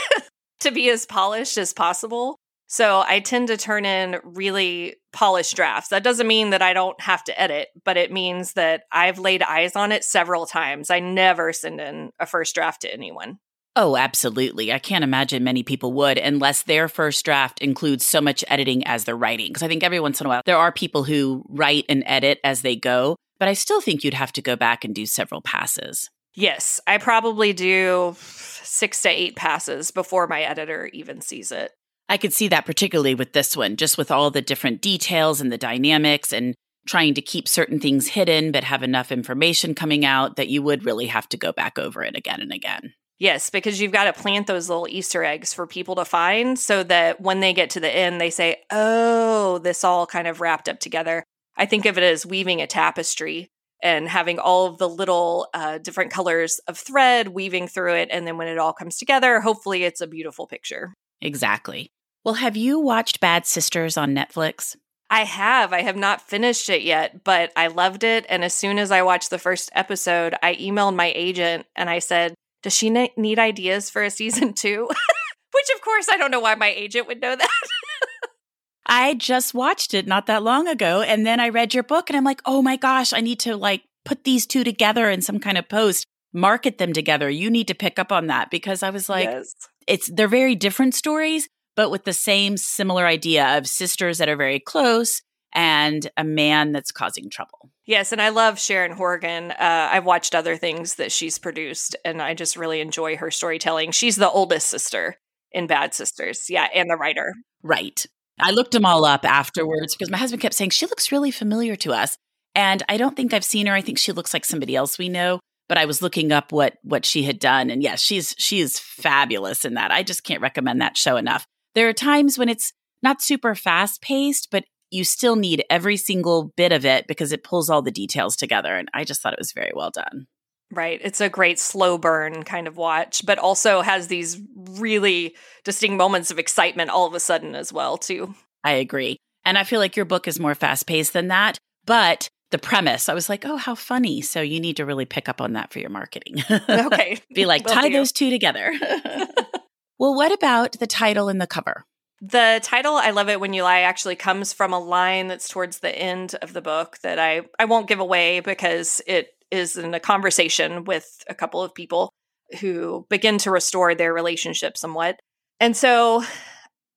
to 0.61 0.71
be 0.71 0.89
as 0.89 1.05
polished 1.05 1.59
as 1.59 1.73
possible. 1.73 2.37
So 2.65 3.03
I 3.05 3.19
tend 3.19 3.49
to 3.49 3.57
turn 3.57 3.85
in 3.85 4.19
really 4.23 4.95
polished 5.13 5.55
drafts. 5.55 5.89
That 5.89 6.03
doesn't 6.03 6.25
mean 6.25 6.49
that 6.49 6.63
I 6.63 6.73
don't 6.73 6.99
have 7.01 7.23
to 7.25 7.39
edit, 7.39 7.67
but 7.85 7.97
it 7.97 8.11
means 8.11 8.53
that 8.53 8.85
I've 8.91 9.19
laid 9.19 9.43
eyes 9.43 9.75
on 9.75 9.91
it 9.91 10.03
several 10.03 10.47
times. 10.47 10.89
I 10.89 10.99
never 11.01 11.53
send 11.53 11.79
in 11.81 12.09
a 12.19 12.25
first 12.25 12.55
draft 12.55 12.81
to 12.81 12.91
anyone. 12.91 13.37
Oh, 13.75 13.95
absolutely. 13.95 14.73
I 14.73 14.79
can't 14.79 15.03
imagine 15.03 15.43
many 15.43 15.63
people 15.63 15.93
would 15.93 16.17
unless 16.17 16.63
their 16.63 16.89
first 16.89 17.23
draft 17.23 17.61
includes 17.61 18.05
so 18.05 18.19
much 18.19 18.43
editing 18.49 18.85
as 18.85 19.05
they're 19.05 19.15
writing. 19.15 19.47
Because 19.47 19.63
I 19.63 19.69
think 19.69 19.83
every 19.83 19.99
once 19.99 20.19
in 20.19 20.27
a 20.27 20.29
while 20.29 20.41
there 20.45 20.57
are 20.57 20.71
people 20.71 21.03
who 21.03 21.45
write 21.47 21.85
and 21.87 22.03
edit 22.05 22.39
as 22.43 22.61
they 22.61 22.75
go, 22.75 23.15
but 23.39 23.47
I 23.47 23.53
still 23.53 23.79
think 23.79 24.03
you'd 24.03 24.13
have 24.13 24.33
to 24.33 24.41
go 24.41 24.55
back 24.55 24.83
and 24.83 24.93
do 24.93 25.05
several 25.05 25.41
passes. 25.41 26.09
Yes, 26.33 26.79
I 26.85 26.97
probably 26.97 27.53
do 27.53 28.15
six 28.19 29.01
to 29.03 29.09
eight 29.09 29.35
passes 29.35 29.91
before 29.91 30.27
my 30.27 30.41
editor 30.41 30.89
even 30.93 31.21
sees 31.21 31.51
it. 31.51 31.71
I 32.09 32.17
could 32.17 32.33
see 32.33 32.49
that 32.49 32.65
particularly 32.65 33.15
with 33.15 33.31
this 33.31 33.55
one, 33.55 33.77
just 33.77 33.97
with 33.97 34.11
all 34.11 34.31
the 34.31 34.41
different 34.41 34.81
details 34.81 35.39
and 35.39 35.51
the 35.51 35.57
dynamics 35.57 36.33
and 36.33 36.55
trying 36.85 37.13
to 37.13 37.21
keep 37.21 37.47
certain 37.47 37.79
things 37.79 38.09
hidden, 38.09 38.51
but 38.51 38.65
have 38.65 38.83
enough 38.83 39.11
information 39.11 39.75
coming 39.75 40.03
out 40.03 40.35
that 40.35 40.49
you 40.49 40.61
would 40.61 40.85
really 40.85 41.07
have 41.07 41.29
to 41.29 41.37
go 41.37 41.53
back 41.53 41.79
over 41.79 42.03
it 42.03 42.17
again 42.17 42.41
and 42.41 42.51
again. 42.51 42.93
Yes, 43.21 43.51
because 43.51 43.79
you've 43.79 43.91
got 43.91 44.05
to 44.05 44.19
plant 44.19 44.47
those 44.47 44.67
little 44.67 44.87
Easter 44.89 45.23
eggs 45.23 45.53
for 45.53 45.67
people 45.67 45.93
to 45.93 46.05
find 46.05 46.57
so 46.57 46.81
that 46.81 47.21
when 47.21 47.39
they 47.39 47.53
get 47.53 47.69
to 47.69 47.79
the 47.79 47.95
end, 47.95 48.19
they 48.19 48.31
say, 48.31 48.63
oh, 48.71 49.59
this 49.59 49.83
all 49.83 50.07
kind 50.07 50.27
of 50.27 50.41
wrapped 50.41 50.67
up 50.67 50.79
together. 50.79 51.23
I 51.55 51.67
think 51.67 51.85
of 51.85 51.99
it 51.99 52.03
as 52.03 52.25
weaving 52.25 52.61
a 52.61 52.65
tapestry 52.65 53.47
and 53.83 54.09
having 54.09 54.39
all 54.39 54.65
of 54.65 54.79
the 54.79 54.89
little 54.89 55.49
uh, 55.53 55.77
different 55.77 56.09
colors 56.09 56.59
of 56.67 56.79
thread 56.79 57.27
weaving 57.27 57.67
through 57.67 57.93
it. 57.93 58.09
And 58.11 58.25
then 58.25 58.37
when 58.39 58.47
it 58.47 58.57
all 58.57 58.73
comes 58.73 58.97
together, 58.97 59.39
hopefully 59.39 59.83
it's 59.83 60.01
a 60.01 60.07
beautiful 60.07 60.47
picture. 60.47 60.95
Exactly. 61.21 61.91
Well, 62.25 62.33
have 62.33 62.57
you 62.57 62.79
watched 62.79 63.19
Bad 63.19 63.45
Sisters 63.45 63.97
on 63.97 64.15
Netflix? 64.15 64.75
I 65.11 65.25
have. 65.25 65.73
I 65.73 65.83
have 65.83 65.95
not 65.95 66.27
finished 66.27 66.69
it 66.69 66.81
yet, 66.81 67.23
but 67.23 67.51
I 67.55 67.67
loved 67.67 68.03
it. 68.03 68.25
And 68.29 68.43
as 68.43 68.55
soon 68.55 68.79
as 68.79 68.89
I 68.89 69.03
watched 69.03 69.29
the 69.29 69.37
first 69.37 69.69
episode, 69.75 70.33
I 70.41 70.55
emailed 70.55 70.95
my 70.95 71.13
agent 71.15 71.67
and 71.75 71.87
I 71.87 71.99
said, 71.99 72.33
does 72.61 72.75
she 72.75 72.89
ne- 72.89 73.13
need 73.17 73.39
ideas 73.39 73.89
for 73.89 74.03
a 74.03 74.09
season 74.09 74.53
two? 74.55 74.87
Which, 74.87 75.67
of 75.75 75.81
course, 75.81 76.07
I 76.09 76.17
don't 76.17 76.31
know 76.31 76.39
why 76.39 76.55
my 76.55 76.69
agent 76.69 77.07
would 77.07 77.21
know 77.21 77.35
that. 77.35 77.49
I 78.85 79.13
just 79.13 79.53
watched 79.53 79.93
it 79.93 80.07
not 80.07 80.25
that 80.25 80.43
long 80.43 80.67
ago. 80.67 81.01
And 81.01 81.25
then 81.25 81.39
I 81.39 81.49
read 81.49 81.73
your 81.73 81.83
book 81.83 82.09
and 82.09 82.17
I'm 82.17 82.23
like, 82.23 82.41
oh 82.45 82.61
my 82.61 82.77
gosh, 82.77 83.13
I 83.13 83.21
need 83.21 83.39
to 83.41 83.55
like 83.55 83.83
put 84.05 84.23
these 84.23 84.45
two 84.45 84.63
together 84.63 85.09
in 85.09 85.21
some 85.21 85.39
kind 85.39 85.57
of 85.57 85.69
post, 85.69 86.05
market 86.33 86.77
them 86.77 86.93
together. 86.93 87.29
You 87.29 87.49
need 87.49 87.67
to 87.67 87.75
pick 87.75 87.99
up 87.99 88.11
on 88.11 88.27
that 88.27 88.49
because 88.49 88.81
I 88.83 88.89
was 88.89 89.07
like, 89.07 89.25
yes. 89.25 89.53
it's, 89.87 90.09
they're 90.11 90.27
very 90.27 90.55
different 90.55 90.95
stories, 90.95 91.47
but 91.75 91.91
with 91.91 92.05
the 92.05 92.13
same 92.13 92.57
similar 92.57 93.05
idea 93.05 93.57
of 93.57 93.67
sisters 93.67 94.17
that 94.17 94.29
are 94.29 94.35
very 94.35 94.59
close 94.59 95.21
and 95.53 96.09
a 96.17 96.23
man 96.23 96.71
that's 96.71 96.91
causing 96.91 97.29
trouble. 97.29 97.69
Yes, 97.85 98.11
and 98.11 98.21
I 98.21 98.29
love 98.29 98.59
Sharon 98.59 98.91
Horgan. 98.91 99.51
Uh, 99.51 99.89
I've 99.91 100.05
watched 100.05 100.35
other 100.35 100.55
things 100.55 100.95
that 100.95 101.11
she's 101.11 101.39
produced, 101.39 101.95
and 102.05 102.21
I 102.21 102.33
just 102.33 102.55
really 102.55 102.79
enjoy 102.79 103.17
her 103.17 103.31
storytelling. 103.31 103.91
She's 103.91 104.15
the 104.15 104.29
oldest 104.29 104.67
sister 104.69 105.17
in 105.51 105.67
Bad 105.67 105.93
Sisters, 105.93 106.49
yeah, 106.49 106.67
and 106.73 106.89
the 106.89 106.95
writer. 106.95 107.33
Right. 107.63 108.05
I 108.39 108.51
looked 108.51 108.71
them 108.71 108.85
all 108.85 109.05
up 109.05 109.25
afterwards 109.25 109.95
because 109.95 110.09
my 110.09 110.17
husband 110.17 110.41
kept 110.41 110.55
saying 110.55 110.71
she 110.71 110.85
looks 110.85 111.11
really 111.11 111.31
familiar 111.31 111.75
to 111.77 111.93
us, 111.93 112.17
and 112.55 112.81
I 112.87 112.97
don't 112.97 113.15
think 113.15 113.33
I've 113.33 113.43
seen 113.43 113.67
her. 113.67 113.73
I 113.73 113.81
think 113.81 113.97
she 113.97 114.11
looks 114.11 114.33
like 114.33 114.45
somebody 114.45 114.75
else 114.75 114.97
we 114.97 115.09
know. 115.09 115.39
But 115.67 115.77
I 115.77 115.85
was 115.85 116.01
looking 116.01 116.33
up 116.33 116.51
what 116.51 116.73
what 116.83 117.05
she 117.05 117.23
had 117.23 117.39
done, 117.39 117.69
and 117.69 117.81
yes, 117.81 118.01
she's 118.01 118.35
she 118.37 118.59
is 118.59 118.77
fabulous 118.77 119.63
in 119.63 119.75
that. 119.75 119.89
I 119.89 120.03
just 120.03 120.23
can't 120.23 120.41
recommend 120.41 120.81
that 120.81 120.97
show 120.97 121.15
enough. 121.15 121.45
There 121.75 121.87
are 121.87 121.93
times 121.93 122.37
when 122.37 122.49
it's 122.49 122.73
not 123.01 123.21
super 123.21 123.55
fast 123.55 124.01
paced, 124.01 124.49
but 124.51 124.65
you 124.91 125.03
still 125.03 125.35
need 125.35 125.63
every 125.69 125.97
single 125.97 126.51
bit 126.55 126.71
of 126.71 126.85
it 126.85 127.07
because 127.07 127.31
it 127.31 127.43
pulls 127.43 127.69
all 127.69 127.81
the 127.81 127.91
details 127.91 128.35
together. 128.35 128.75
And 128.75 128.89
I 128.93 129.03
just 129.03 129.21
thought 129.21 129.33
it 129.33 129.39
was 129.39 129.53
very 129.53 129.71
well 129.73 129.89
done. 129.89 130.27
Right. 130.71 131.01
It's 131.03 131.19
a 131.19 131.29
great 131.29 131.59
slow 131.59 131.97
burn 131.97 132.43
kind 132.43 132.67
of 132.67 132.77
watch, 132.77 133.25
but 133.25 133.39
also 133.39 133.81
has 133.81 134.07
these 134.07 134.39
really 134.55 135.35
distinct 135.63 135.97
moments 135.97 136.31
of 136.31 136.39
excitement 136.39 136.89
all 136.89 137.05
of 137.05 137.13
a 137.13 137.19
sudden 137.19 137.55
as 137.55 137.73
well, 137.73 137.97
too. 137.97 138.35
I 138.63 138.73
agree. 138.73 139.17
And 139.43 139.57
I 139.57 139.63
feel 139.63 139.79
like 139.79 139.95
your 139.95 140.05
book 140.05 140.27
is 140.27 140.39
more 140.39 140.55
fast 140.55 140.87
paced 140.87 141.13
than 141.13 141.27
that. 141.29 141.57
But 141.85 142.29
the 142.51 142.57
premise, 142.57 143.09
I 143.09 143.13
was 143.13 143.27
like, 143.27 143.45
oh, 143.45 143.57
how 143.57 143.75
funny. 143.75 144.21
So 144.21 144.41
you 144.41 144.59
need 144.59 144.77
to 144.77 144.85
really 144.85 145.05
pick 145.05 145.27
up 145.27 145.41
on 145.41 145.53
that 145.53 145.73
for 145.73 145.79
your 145.79 145.89
marketing. 145.89 146.43
Okay. 146.69 147.19
Be 147.33 147.45
like, 147.45 147.65
tie 147.67 147.89
those 147.89 148.11
two 148.11 148.29
together. 148.29 148.71
well, 149.99 150.15
what 150.15 150.31
about 150.31 150.73
the 150.79 150.87
title 150.87 151.27
and 151.27 151.41
the 151.41 151.47
cover? 151.47 151.85
The 152.23 152.59
title, 152.61 152.97
I 152.97 153.09
Love 153.09 153.29
It 153.29 153.39
When 153.39 153.53
You 153.53 153.63
Lie, 153.63 153.79
actually 153.79 154.15
comes 154.15 154.53
from 154.53 154.73
a 154.73 154.79
line 154.79 155.27
that's 155.27 155.49
towards 155.49 155.79
the 155.79 155.97
end 155.97 156.35
of 156.43 156.53
the 156.53 156.61
book 156.61 156.99
that 157.01 157.17
I, 157.17 157.41
I 157.57 157.65
won't 157.65 157.87
give 157.87 157.99
away 157.99 158.41
because 158.41 159.01
it 159.07 159.29
is 159.49 159.75
in 159.75 159.95
a 159.95 159.99
conversation 159.99 160.83
with 160.83 161.23
a 161.27 161.33
couple 161.33 161.63
of 161.63 161.73
people 161.73 162.11
who 162.59 163.07
begin 163.09 163.39
to 163.39 163.49
restore 163.49 163.95
their 163.95 164.13
relationship 164.13 164.77
somewhat. 164.77 165.19
And 165.59 165.75
so 165.75 166.23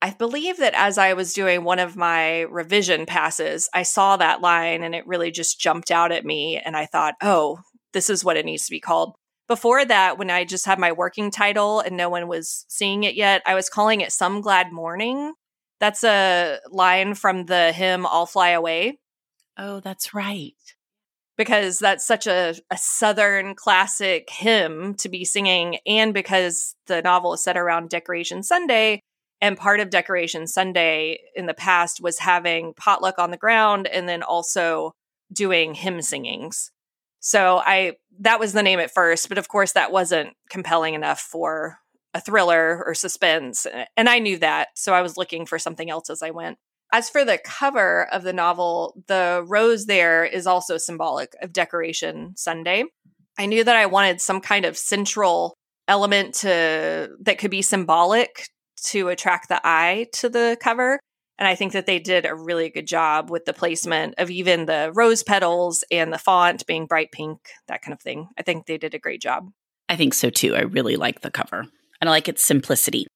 I 0.02 0.10
believe 0.10 0.58
that 0.58 0.74
as 0.74 0.98
I 0.98 1.14
was 1.14 1.32
doing 1.32 1.64
one 1.64 1.78
of 1.78 1.96
my 1.96 2.40
revision 2.42 3.06
passes, 3.06 3.70
I 3.72 3.82
saw 3.82 4.18
that 4.18 4.42
line 4.42 4.82
and 4.82 4.94
it 4.94 5.06
really 5.06 5.30
just 5.30 5.58
jumped 5.58 5.90
out 5.90 6.12
at 6.12 6.26
me. 6.26 6.60
And 6.62 6.76
I 6.76 6.84
thought, 6.84 7.14
oh, 7.22 7.60
this 7.94 8.10
is 8.10 8.24
what 8.24 8.36
it 8.36 8.44
needs 8.44 8.66
to 8.66 8.70
be 8.70 8.80
called. 8.80 9.14
Before 9.46 9.84
that, 9.84 10.16
when 10.16 10.30
I 10.30 10.44
just 10.44 10.64
had 10.64 10.78
my 10.78 10.92
working 10.92 11.30
title 11.30 11.80
and 11.80 11.96
no 11.96 12.08
one 12.08 12.28
was 12.28 12.64
seeing 12.68 13.04
it 13.04 13.14
yet, 13.14 13.42
I 13.44 13.54
was 13.54 13.68
calling 13.68 14.00
it 14.00 14.12
Some 14.12 14.40
Glad 14.40 14.72
Morning. 14.72 15.34
That's 15.80 16.02
a 16.02 16.60
line 16.70 17.14
from 17.14 17.44
the 17.44 17.72
hymn 17.72 18.06
I'll 18.06 18.26
Fly 18.26 18.50
Away. 18.50 18.98
Oh, 19.58 19.80
that's 19.80 20.14
right. 20.14 20.54
Because 21.36 21.78
that's 21.78 22.06
such 22.06 22.26
a, 22.26 22.54
a 22.70 22.78
Southern 22.78 23.54
classic 23.54 24.28
hymn 24.30 24.94
to 24.94 25.08
be 25.08 25.24
singing, 25.24 25.78
and 25.84 26.14
because 26.14 26.74
the 26.86 27.02
novel 27.02 27.34
is 27.34 27.42
set 27.42 27.56
around 27.56 27.90
Decoration 27.90 28.42
Sunday, 28.42 29.00
and 29.40 29.58
part 29.58 29.80
of 29.80 29.90
Decoration 29.90 30.46
Sunday 30.46 31.18
in 31.34 31.46
the 31.46 31.54
past 31.54 32.00
was 32.00 32.20
having 32.20 32.72
potluck 32.74 33.18
on 33.18 33.30
the 33.30 33.36
ground 33.36 33.86
and 33.88 34.08
then 34.08 34.22
also 34.22 34.92
doing 35.32 35.74
hymn 35.74 36.00
singings. 36.00 36.70
So 37.24 37.56
I 37.64 37.94
that 38.20 38.38
was 38.38 38.52
the 38.52 38.62
name 38.62 38.80
at 38.80 38.92
first, 38.92 39.30
but 39.30 39.38
of 39.38 39.48
course 39.48 39.72
that 39.72 39.90
wasn't 39.90 40.34
compelling 40.50 40.92
enough 40.92 41.20
for 41.20 41.78
a 42.12 42.20
thriller 42.20 42.84
or 42.84 42.92
suspense. 42.94 43.66
And 43.96 44.10
I 44.10 44.18
knew 44.18 44.38
that, 44.38 44.68
so 44.76 44.92
I 44.92 45.00
was 45.00 45.16
looking 45.16 45.46
for 45.46 45.58
something 45.58 45.88
else 45.88 46.10
as 46.10 46.22
I 46.22 46.30
went. 46.30 46.58
As 46.92 47.08
for 47.08 47.24
the 47.24 47.38
cover 47.42 48.06
of 48.12 48.24
the 48.24 48.34
novel, 48.34 49.02
the 49.08 49.42
rose 49.48 49.86
there 49.86 50.22
is 50.22 50.46
also 50.46 50.76
symbolic 50.76 51.34
of 51.40 51.54
Decoration 51.54 52.34
Sunday. 52.36 52.84
I 53.38 53.46
knew 53.46 53.64
that 53.64 53.74
I 53.74 53.86
wanted 53.86 54.20
some 54.20 54.42
kind 54.42 54.66
of 54.66 54.76
central 54.76 55.56
element 55.88 56.34
to 56.34 57.08
that 57.22 57.38
could 57.38 57.50
be 57.50 57.62
symbolic 57.62 58.48
to 58.88 59.08
attract 59.08 59.48
the 59.48 59.62
eye 59.64 60.08
to 60.12 60.28
the 60.28 60.58
cover. 60.60 61.00
And 61.38 61.48
I 61.48 61.54
think 61.54 61.72
that 61.72 61.86
they 61.86 61.98
did 61.98 62.26
a 62.26 62.34
really 62.34 62.68
good 62.68 62.86
job 62.86 63.30
with 63.30 63.44
the 63.44 63.52
placement 63.52 64.14
of 64.18 64.30
even 64.30 64.66
the 64.66 64.92
rose 64.94 65.22
petals 65.22 65.84
and 65.90 66.12
the 66.12 66.18
font 66.18 66.66
being 66.66 66.86
bright 66.86 67.10
pink, 67.10 67.40
that 67.66 67.82
kind 67.82 67.92
of 67.92 68.00
thing. 68.00 68.28
I 68.38 68.42
think 68.42 68.66
they 68.66 68.78
did 68.78 68.94
a 68.94 69.00
great 69.00 69.20
job. 69.20 69.50
I 69.88 69.96
think 69.96 70.14
so 70.14 70.30
too. 70.30 70.54
I 70.54 70.60
really 70.60 70.96
like 70.96 71.20
the 71.20 71.30
cover 71.30 71.66
and 72.00 72.08
I 72.08 72.12
like 72.12 72.28
its 72.28 72.42
simplicity. 72.42 73.06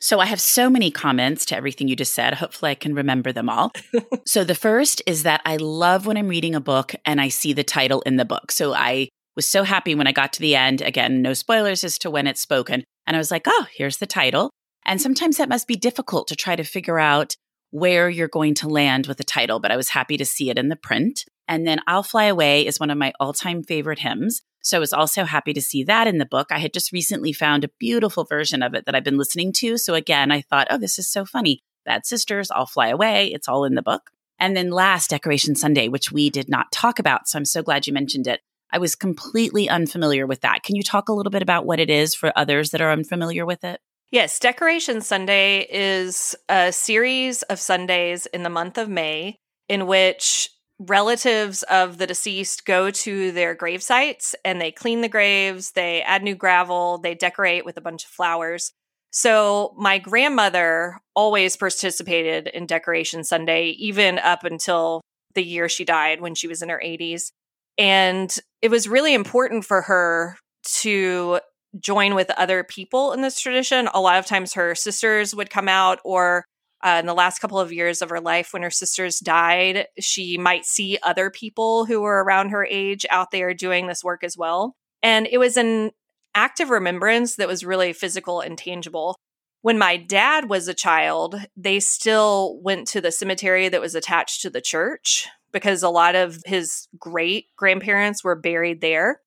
So 0.00 0.20
I 0.20 0.26
have 0.26 0.40
so 0.40 0.70
many 0.70 0.90
comments 0.90 1.44
to 1.46 1.56
everything 1.56 1.88
you 1.88 1.96
just 1.96 2.14
said. 2.14 2.34
Hopefully 2.34 2.70
I 2.70 2.76
can 2.76 2.94
remember 2.94 3.32
them 3.32 3.48
all. 3.48 3.72
so 4.26 4.44
the 4.44 4.54
first 4.54 5.02
is 5.06 5.24
that 5.24 5.40
I 5.44 5.56
love 5.56 6.06
when 6.06 6.16
I'm 6.16 6.28
reading 6.28 6.54
a 6.54 6.60
book 6.60 6.94
and 7.04 7.20
I 7.20 7.28
see 7.28 7.52
the 7.52 7.64
title 7.64 8.00
in 8.02 8.16
the 8.16 8.24
book. 8.24 8.52
So 8.52 8.74
I 8.74 9.08
was 9.34 9.50
so 9.50 9.64
happy 9.64 9.94
when 9.94 10.06
I 10.06 10.12
got 10.12 10.32
to 10.34 10.40
the 10.40 10.54
end. 10.54 10.82
Again, 10.82 11.20
no 11.20 11.32
spoilers 11.32 11.82
as 11.82 11.98
to 11.98 12.10
when 12.10 12.26
it's 12.26 12.40
spoken. 12.40 12.84
And 13.06 13.16
I 13.16 13.18
was 13.18 13.30
like, 13.30 13.44
oh, 13.46 13.66
here's 13.74 13.98
the 13.98 14.06
title. 14.06 14.50
And 14.84 15.00
sometimes 15.00 15.36
that 15.36 15.48
must 15.48 15.66
be 15.66 15.76
difficult 15.76 16.28
to 16.28 16.36
try 16.36 16.54
to 16.54 16.64
figure 16.64 16.98
out 16.98 17.34
where 17.70 18.08
you're 18.08 18.28
going 18.28 18.54
to 18.54 18.68
land 18.68 19.06
with 19.06 19.18
the 19.18 19.24
title, 19.24 19.60
but 19.60 19.70
I 19.70 19.76
was 19.76 19.90
happy 19.90 20.16
to 20.16 20.24
see 20.24 20.50
it 20.50 20.58
in 20.58 20.68
the 20.68 20.76
print. 20.76 21.24
And 21.46 21.66
then 21.66 21.80
I'll 21.86 22.02
Fly 22.02 22.24
Away 22.24 22.66
is 22.66 22.80
one 22.80 22.90
of 22.90 22.98
my 22.98 23.12
all 23.20 23.32
time 23.32 23.62
favorite 23.62 24.00
hymns. 24.00 24.42
So 24.62 24.76
I 24.76 24.80
was 24.80 24.92
also 24.92 25.24
happy 25.24 25.52
to 25.54 25.62
see 25.62 25.84
that 25.84 26.06
in 26.06 26.18
the 26.18 26.26
book. 26.26 26.48
I 26.50 26.58
had 26.58 26.74
just 26.74 26.92
recently 26.92 27.32
found 27.32 27.64
a 27.64 27.70
beautiful 27.78 28.24
version 28.24 28.62
of 28.62 28.74
it 28.74 28.84
that 28.84 28.94
I've 28.94 29.04
been 29.04 29.18
listening 29.18 29.52
to. 29.54 29.78
So 29.78 29.94
again, 29.94 30.30
I 30.30 30.42
thought, 30.42 30.66
oh, 30.70 30.78
this 30.78 30.98
is 30.98 31.08
so 31.10 31.24
funny. 31.24 31.62
Bad 31.84 32.04
Sisters, 32.04 32.50
I'll 32.50 32.66
Fly 32.66 32.88
Away. 32.88 33.32
It's 33.32 33.48
all 33.48 33.64
in 33.64 33.74
the 33.74 33.82
book. 33.82 34.10
And 34.38 34.56
then 34.56 34.70
last, 34.70 35.10
Decoration 35.10 35.54
Sunday, 35.54 35.88
which 35.88 36.12
we 36.12 36.30
did 36.30 36.48
not 36.48 36.70
talk 36.70 36.98
about. 36.98 37.28
So 37.28 37.38
I'm 37.38 37.44
so 37.44 37.62
glad 37.62 37.86
you 37.86 37.92
mentioned 37.92 38.26
it. 38.26 38.40
I 38.70 38.78
was 38.78 38.94
completely 38.94 39.68
unfamiliar 39.68 40.26
with 40.26 40.42
that. 40.42 40.62
Can 40.62 40.76
you 40.76 40.82
talk 40.82 41.08
a 41.08 41.12
little 41.12 41.30
bit 41.30 41.42
about 41.42 41.64
what 41.64 41.80
it 41.80 41.88
is 41.88 42.14
for 42.14 42.32
others 42.36 42.70
that 42.70 42.82
are 42.82 42.92
unfamiliar 42.92 43.46
with 43.46 43.64
it? 43.64 43.80
Yes, 44.10 44.38
Decoration 44.38 45.02
Sunday 45.02 45.66
is 45.68 46.34
a 46.48 46.72
series 46.72 47.42
of 47.42 47.60
Sundays 47.60 48.24
in 48.24 48.42
the 48.42 48.48
month 48.48 48.78
of 48.78 48.88
May 48.88 49.36
in 49.68 49.86
which 49.86 50.48
relatives 50.78 51.62
of 51.64 51.98
the 51.98 52.06
deceased 52.06 52.64
go 52.64 52.90
to 52.90 53.32
their 53.32 53.54
grave 53.54 53.82
sites 53.82 54.34
and 54.46 54.58
they 54.58 54.72
clean 54.72 55.02
the 55.02 55.10
graves, 55.10 55.72
they 55.72 56.00
add 56.00 56.22
new 56.22 56.34
gravel, 56.34 56.96
they 56.96 57.14
decorate 57.14 57.66
with 57.66 57.76
a 57.76 57.82
bunch 57.82 58.04
of 58.04 58.10
flowers. 58.10 58.72
So, 59.10 59.74
my 59.76 59.98
grandmother 59.98 61.00
always 61.14 61.58
participated 61.58 62.46
in 62.46 62.64
Decoration 62.64 63.24
Sunday, 63.24 63.70
even 63.78 64.18
up 64.18 64.42
until 64.42 65.02
the 65.34 65.44
year 65.44 65.68
she 65.68 65.84
died 65.84 66.22
when 66.22 66.34
she 66.34 66.48
was 66.48 66.62
in 66.62 66.70
her 66.70 66.80
80s. 66.82 67.30
And 67.76 68.34
it 68.62 68.70
was 68.70 68.88
really 68.88 69.12
important 69.12 69.66
for 69.66 69.82
her 69.82 70.38
to 70.80 71.40
join 71.78 72.14
with 72.14 72.30
other 72.36 72.64
people 72.64 73.12
in 73.12 73.20
this 73.20 73.40
tradition. 73.40 73.88
A 73.92 74.00
lot 74.00 74.18
of 74.18 74.26
times 74.26 74.54
her 74.54 74.74
sisters 74.74 75.34
would 75.34 75.50
come 75.50 75.68
out, 75.68 76.00
or 76.04 76.44
uh, 76.82 76.98
in 77.00 77.06
the 77.06 77.14
last 77.14 77.40
couple 77.40 77.58
of 77.58 77.72
years 77.72 78.02
of 78.02 78.10
her 78.10 78.20
life, 78.20 78.52
when 78.52 78.62
her 78.62 78.70
sisters 78.70 79.18
died, 79.18 79.86
she 79.98 80.38
might 80.38 80.64
see 80.64 80.98
other 81.02 81.30
people 81.30 81.84
who 81.84 82.00
were 82.00 82.22
around 82.22 82.50
her 82.50 82.64
age 82.64 83.04
out 83.10 83.30
there 83.30 83.52
doing 83.52 83.86
this 83.86 84.04
work 84.04 84.22
as 84.22 84.36
well. 84.36 84.74
And 85.02 85.26
it 85.30 85.38
was 85.38 85.56
an 85.56 85.90
act 86.34 86.60
of 86.60 86.70
remembrance 86.70 87.36
that 87.36 87.48
was 87.48 87.64
really 87.64 87.92
physical 87.92 88.40
and 88.40 88.56
tangible. 88.56 89.16
When 89.62 89.78
my 89.78 89.96
dad 89.96 90.48
was 90.48 90.68
a 90.68 90.74
child, 90.74 91.34
they 91.56 91.80
still 91.80 92.60
went 92.62 92.86
to 92.88 93.00
the 93.00 93.10
cemetery 93.10 93.68
that 93.68 93.80
was 93.80 93.96
attached 93.96 94.42
to 94.42 94.50
the 94.50 94.60
church 94.60 95.26
because 95.52 95.82
a 95.82 95.88
lot 95.88 96.14
of 96.14 96.40
his 96.46 96.86
great 96.98 97.46
grandparents 97.56 98.22
were 98.22 98.36
buried 98.36 98.80
there 98.80 99.20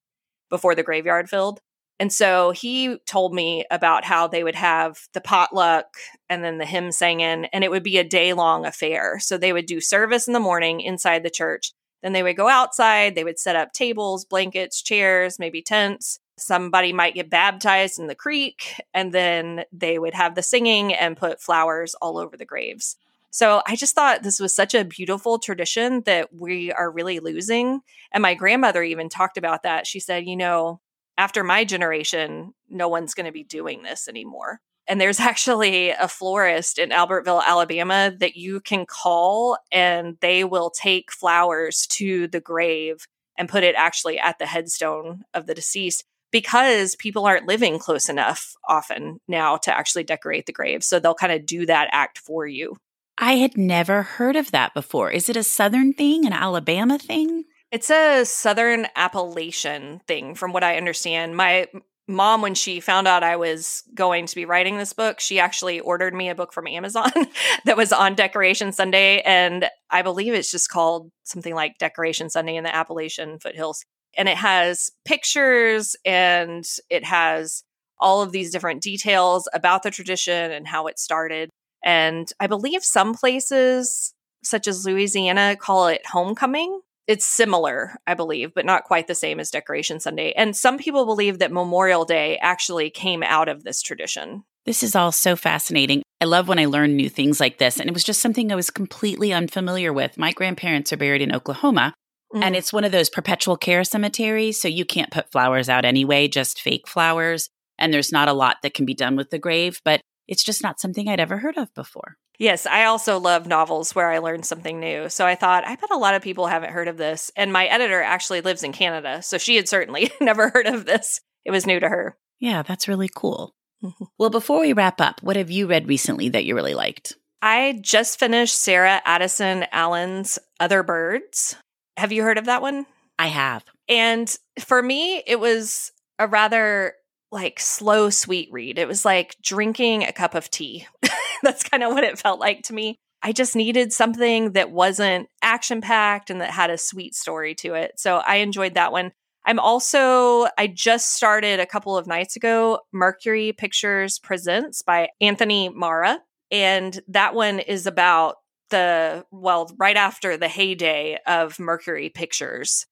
before 0.50 0.74
the 0.74 0.84
graveyard 0.84 1.30
filled. 1.30 1.60
And 2.02 2.12
so 2.12 2.50
he 2.50 2.98
told 3.06 3.32
me 3.32 3.64
about 3.70 4.06
how 4.06 4.26
they 4.28 4.44
would 4.44 4.56
have 4.56 5.08
the 5.14 5.22
potluck 5.22 5.86
and 6.30 6.44
then 6.44 6.58
the 6.58 6.66
hymn 6.66 6.92
singing, 6.92 7.46
and 7.46 7.64
it 7.64 7.70
would 7.70 7.84
be 7.84 8.00
a 8.00 8.04
day 8.04 8.34
long 8.34 8.66
affair. 8.66 9.20
So 9.20 9.38
they 9.38 9.54
would 9.54 9.68
do 9.68 9.80
service 9.80 10.26
in 10.26 10.34
the 10.34 10.40
morning 10.40 10.82
inside 10.82 11.22
the 11.22 11.30
church. 11.30 11.74
Then 12.02 12.14
they 12.14 12.24
would 12.24 12.38
go 12.38 12.50
outside, 12.50 13.14
they 13.14 13.24
would 13.24 13.38
set 13.38 13.56
up 13.56 13.72
tables, 13.72 14.26
blankets, 14.26 14.82
chairs, 14.82 15.38
maybe 15.38 15.62
tents. 15.62 16.20
Somebody 16.40 16.92
might 16.92 17.14
get 17.14 17.30
baptized 17.30 18.00
in 18.00 18.08
the 18.08 18.16
creek, 18.16 18.82
and 18.96 19.14
then 19.14 19.66
they 19.72 20.00
would 20.00 20.16
have 20.16 20.34
the 20.34 20.42
singing 20.42 20.96
and 20.96 21.16
put 21.16 21.40
flowers 21.40 21.94
all 22.02 22.18
over 22.18 22.36
the 22.36 22.46
graves. 22.46 22.98
So 23.30 23.62
I 23.68 23.76
just 23.76 23.94
thought 23.94 24.24
this 24.24 24.40
was 24.40 24.56
such 24.56 24.74
a 24.74 24.84
beautiful 24.84 25.38
tradition 25.38 26.02
that 26.08 26.34
we 26.34 26.72
are 26.72 26.90
really 26.90 27.20
losing. 27.20 27.82
And 28.12 28.24
my 28.24 28.34
grandmother 28.34 28.82
even 28.82 29.08
talked 29.08 29.38
about 29.38 29.62
that. 29.62 29.86
She 29.86 30.00
said, 30.00 30.26
you 30.26 30.36
know, 30.36 30.82
after 31.22 31.44
my 31.44 31.64
generation, 31.64 32.52
no 32.68 32.88
one's 32.88 33.14
going 33.14 33.28
to 33.28 33.32
be 33.32 33.44
doing 33.44 33.84
this 33.84 34.08
anymore. 34.08 34.60
And 34.88 35.00
there's 35.00 35.20
actually 35.32 35.92
a 35.92 36.08
florist 36.08 36.80
in 36.80 36.90
Albertville, 36.90 37.46
Alabama 37.46 38.12
that 38.20 38.36
you 38.36 38.60
can 38.60 38.88
call 38.88 39.60
and 39.72 40.18
they 40.22 40.44
will 40.44 40.72
take 40.72 41.12
flowers 41.12 41.86
to 41.92 42.28
the 42.28 42.42
grave 42.42 43.06
and 43.38 43.48
put 43.48 43.64
it 43.64 43.76
actually 43.78 44.18
at 44.20 44.40
the 44.40 44.48
headstone 44.48 45.22
of 45.36 45.46
the 45.46 45.54
deceased 45.54 46.04
because 46.32 46.96
people 46.96 47.28
aren't 47.28 47.48
living 47.48 47.78
close 47.78 48.10
enough 48.10 48.56
often 48.68 49.20
now 49.28 49.58
to 49.58 49.78
actually 49.78 50.04
decorate 50.04 50.48
the 50.48 50.54
grave. 50.54 50.84
So 50.84 51.00
they'll 51.00 51.14
kind 51.14 51.34
of 51.34 51.46
do 51.46 51.68
that 51.68 51.90
act 51.92 52.18
for 52.18 52.48
you. 52.48 52.78
I 53.20 53.34
had 53.34 53.60
never 53.60 54.02
heard 54.02 54.36
of 54.36 54.50
that 54.52 54.74
before. 54.74 55.12
Is 55.12 55.30
it 55.30 55.38
a 55.38 55.44
Southern 55.44 55.94
thing, 55.94 56.26
an 56.26 56.34
Alabama 56.34 56.98
thing? 56.98 57.44
It's 57.72 57.90
a 57.90 58.26
Southern 58.26 58.88
Appalachian 58.98 60.02
thing, 60.06 60.36
from 60.36 60.52
what 60.52 60.64
I 60.64 60.76
understand. 60.76 61.38
My 61.38 61.68
mom, 62.06 62.42
when 62.42 62.54
she 62.54 62.82
found 62.82 63.08
out 63.08 63.24
I 63.24 63.38
was 63.38 63.84
going 63.96 64.26
to 64.26 64.36
be 64.36 64.44
writing 64.44 64.78
this 64.78 64.92
book, 64.92 65.22
she 65.22 65.40
actually 65.40 65.80
ordered 65.80 66.14
me 66.14 66.28
a 66.28 66.36
book 66.36 66.52
from 66.52 66.68
Amazon 66.68 67.10
that 67.66 67.78
was 67.78 67.94
on 67.94 68.16
Decoration 68.16 68.74
Sunday. 68.74 69.22
And 69.22 69.70
I 69.90 70.02
believe 70.02 70.34
it's 70.34 70.52
just 70.52 70.70
called 70.70 71.12
something 71.24 71.56
like 71.56 71.78
Decoration 71.78 72.30
Sunday 72.30 72.58
in 72.58 72.66
the 72.66 72.76
Appalachian 72.76 73.40
foothills. 73.40 73.86
And 74.18 74.28
it 74.28 74.38
has 74.38 74.92
pictures 75.06 75.96
and 76.06 76.66
it 76.90 77.06
has 77.06 77.64
all 78.00 78.22
of 78.22 78.34
these 78.34 78.52
different 78.52 78.84
details 78.84 79.48
about 79.54 79.84
the 79.84 79.92
tradition 79.92 80.52
and 80.52 80.68
how 80.68 80.88
it 80.88 81.00
started. 81.00 81.50
And 81.86 82.30
I 82.38 82.48
believe 82.48 82.84
some 82.84 83.14
places, 83.14 84.14
such 84.44 84.68
as 84.68 84.86
Louisiana, 84.86 85.56
call 85.56 85.88
it 85.88 86.06
homecoming 86.06 86.82
it's 87.08 87.26
similar, 87.26 88.00
I 88.06 88.14
believe, 88.14 88.54
but 88.54 88.66
not 88.66 88.84
quite 88.84 89.08
the 89.08 89.16
same 89.16 89.40
as 89.40 89.50
Decoration 89.50 90.00
Sunday. 90.00 90.34
And 90.34 90.56
some 90.56 90.78
people 90.78 91.06
believe 91.06 91.40
that 91.40 91.52
Memorial 91.52 92.06
Day 92.06 92.38
actually 92.38 92.90
came 92.90 93.24
out 93.24 93.50
of 93.50 93.64
this 93.64 93.82
tradition. 93.82 94.44
This 94.66 94.84
is 94.84 94.96
all 94.96 95.12
so 95.12 95.36
fascinating. 95.36 96.04
I 96.20 96.26
love 96.26 96.48
when 96.48 96.60
I 96.60 96.66
learn 96.66 96.96
new 96.96 97.10
things 97.10 97.40
like 97.40 97.58
this. 97.58 97.80
And 97.80 97.90
it 97.90 97.94
was 97.94 98.04
just 98.04 98.22
something 98.22 98.52
I 98.52 98.56
was 98.56 98.70
completely 98.70 99.34
unfamiliar 99.34 99.92
with. 99.92 100.18
My 100.18 100.32
grandparents 100.32 100.94
are 100.94 100.98
buried 100.98 101.24
in 101.24 101.34
Oklahoma, 101.34 101.94
mm. 102.34 102.44
and 102.44 102.56
it's 102.56 102.72
one 102.72 102.84
of 102.84 102.92
those 102.92 103.10
perpetual 103.10 103.58
care 103.58 103.84
cemeteries. 103.84 104.62
So 104.62 104.68
you 104.68 104.86
can't 104.86 105.12
put 105.12 105.32
flowers 105.32 105.68
out 105.68 105.86
anyway, 105.86 106.28
just 106.28 106.62
fake 106.62 106.88
flowers. 106.88 107.50
And 107.80 107.92
there's 107.92 108.12
not 108.12 108.28
a 108.28 108.34
lot 108.34 108.58
that 108.62 108.76
can 108.76 108.86
be 108.86 108.94
done 108.94 109.16
with 109.16 109.32
the 109.32 109.40
grave, 109.40 109.82
but 109.84 110.02
it's 110.28 110.44
just 110.44 110.62
not 110.62 110.80
something 110.80 111.10
I'd 111.10 111.20
ever 111.20 111.40
heard 111.40 111.58
of 111.58 111.74
before. 111.74 112.18
Yes, 112.42 112.66
I 112.66 112.86
also 112.86 113.20
love 113.20 113.46
novels 113.46 113.94
where 113.94 114.10
I 114.10 114.18
learn 114.18 114.42
something 114.42 114.80
new. 114.80 115.10
So 115.10 115.28
I 115.28 115.36
thought, 115.36 115.64
I 115.64 115.76
bet 115.76 115.92
a 115.92 115.98
lot 115.98 116.16
of 116.16 116.24
people 116.24 116.48
haven't 116.48 116.72
heard 116.72 116.88
of 116.88 116.98
this. 116.98 117.30
And 117.36 117.54
my 117.54 117.68
editor 117.68 118.02
actually 118.02 118.42
lives 118.42 118.64
in 118.64 118.72
Canada. 118.72 119.22
So 119.22 119.38
she 119.38 119.58
had 119.58 119.70
certainly 119.70 120.10
never 120.22 120.50
heard 120.50 120.66
of 120.66 120.88
this. 120.88 121.22
It 121.46 121.52
was 121.52 121.68
new 121.68 121.80
to 121.80 121.88
her. 121.88 122.18
Yeah, 122.40 122.64
that's 122.64 122.88
really 122.88 123.12
cool. 123.16 123.54
Mm-hmm. 123.84 124.06
Well, 124.18 124.32
before 124.32 124.60
we 124.60 124.74
wrap 124.74 125.00
up, 125.00 125.22
what 125.22 125.36
have 125.36 125.52
you 125.52 125.68
read 125.68 125.88
recently 125.88 126.30
that 126.30 126.44
you 126.44 126.56
really 126.56 126.74
liked? 126.74 127.16
I 127.44 127.78
just 127.80 128.18
finished 128.18 128.60
Sarah 128.60 129.04
Addison 129.06 129.68
Allen's 129.72 130.40
Other 130.60 130.82
Birds. 130.82 131.56
Have 131.96 132.12
you 132.12 132.24
heard 132.24 132.40
of 132.40 132.46
that 132.46 132.64
one? 132.64 132.88
I 133.20 133.28
have. 133.28 133.64
And 133.88 134.36
for 134.58 134.82
me, 134.82 135.22
it 135.28 135.40
was 135.40 135.92
a 136.18 136.26
rather 136.26 136.96
like 137.32 137.60
slow, 137.60 138.10
sweet 138.10 138.50
read. 138.52 138.78
It 138.78 138.88
was 138.88 139.06
like 139.06 139.36
drinking 139.42 140.04
a 140.04 140.12
cup 140.12 140.36
of 140.36 140.50
tea. 140.50 140.86
That's 141.44 141.64
kind 141.64 141.84
of 141.84 141.94
what 141.94 142.04
it 142.04 142.20
felt 142.20 142.40
like 142.40 142.64
to 142.64 142.74
me. 142.74 142.98
I 143.24 143.32
just 143.32 143.56
needed 143.56 143.94
something 143.94 144.54
that 144.54 144.72
wasn't 144.72 145.28
action 145.42 145.82
packed 145.82 146.30
and 146.30 146.42
that 146.42 146.52
had 146.52 146.70
a 146.70 146.78
sweet 146.78 147.16
story 147.16 147.54
to 147.56 147.76
it. 147.76 147.94
So 147.98 148.18
I 148.18 148.38
enjoyed 148.38 148.74
that 148.74 148.92
one. 148.92 149.12
I'm 149.46 149.60
also, 149.60 150.48
I 150.58 150.68
just 150.68 151.14
started 151.14 151.60
a 151.60 151.66
couple 151.66 151.98
of 151.98 152.08
nights 152.08 152.36
ago, 152.36 152.80
Mercury 152.92 153.54
Pictures 153.54 154.20
Presents 154.20 154.82
by 154.82 155.10
Anthony 155.20 155.70
Marra. 155.70 156.18
And 156.52 157.00
that 157.08 157.34
one 157.34 157.60
is 157.60 157.88
about 157.88 158.36
the, 158.70 159.26
well, 159.32 159.70
right 159.78 159.98
after 159.98 160.38
the 160.38 160.48
heyday 160.48 161.18
of 161.26 161.60
Mercury 161.60 162.10
Pictures. 162.10 162.86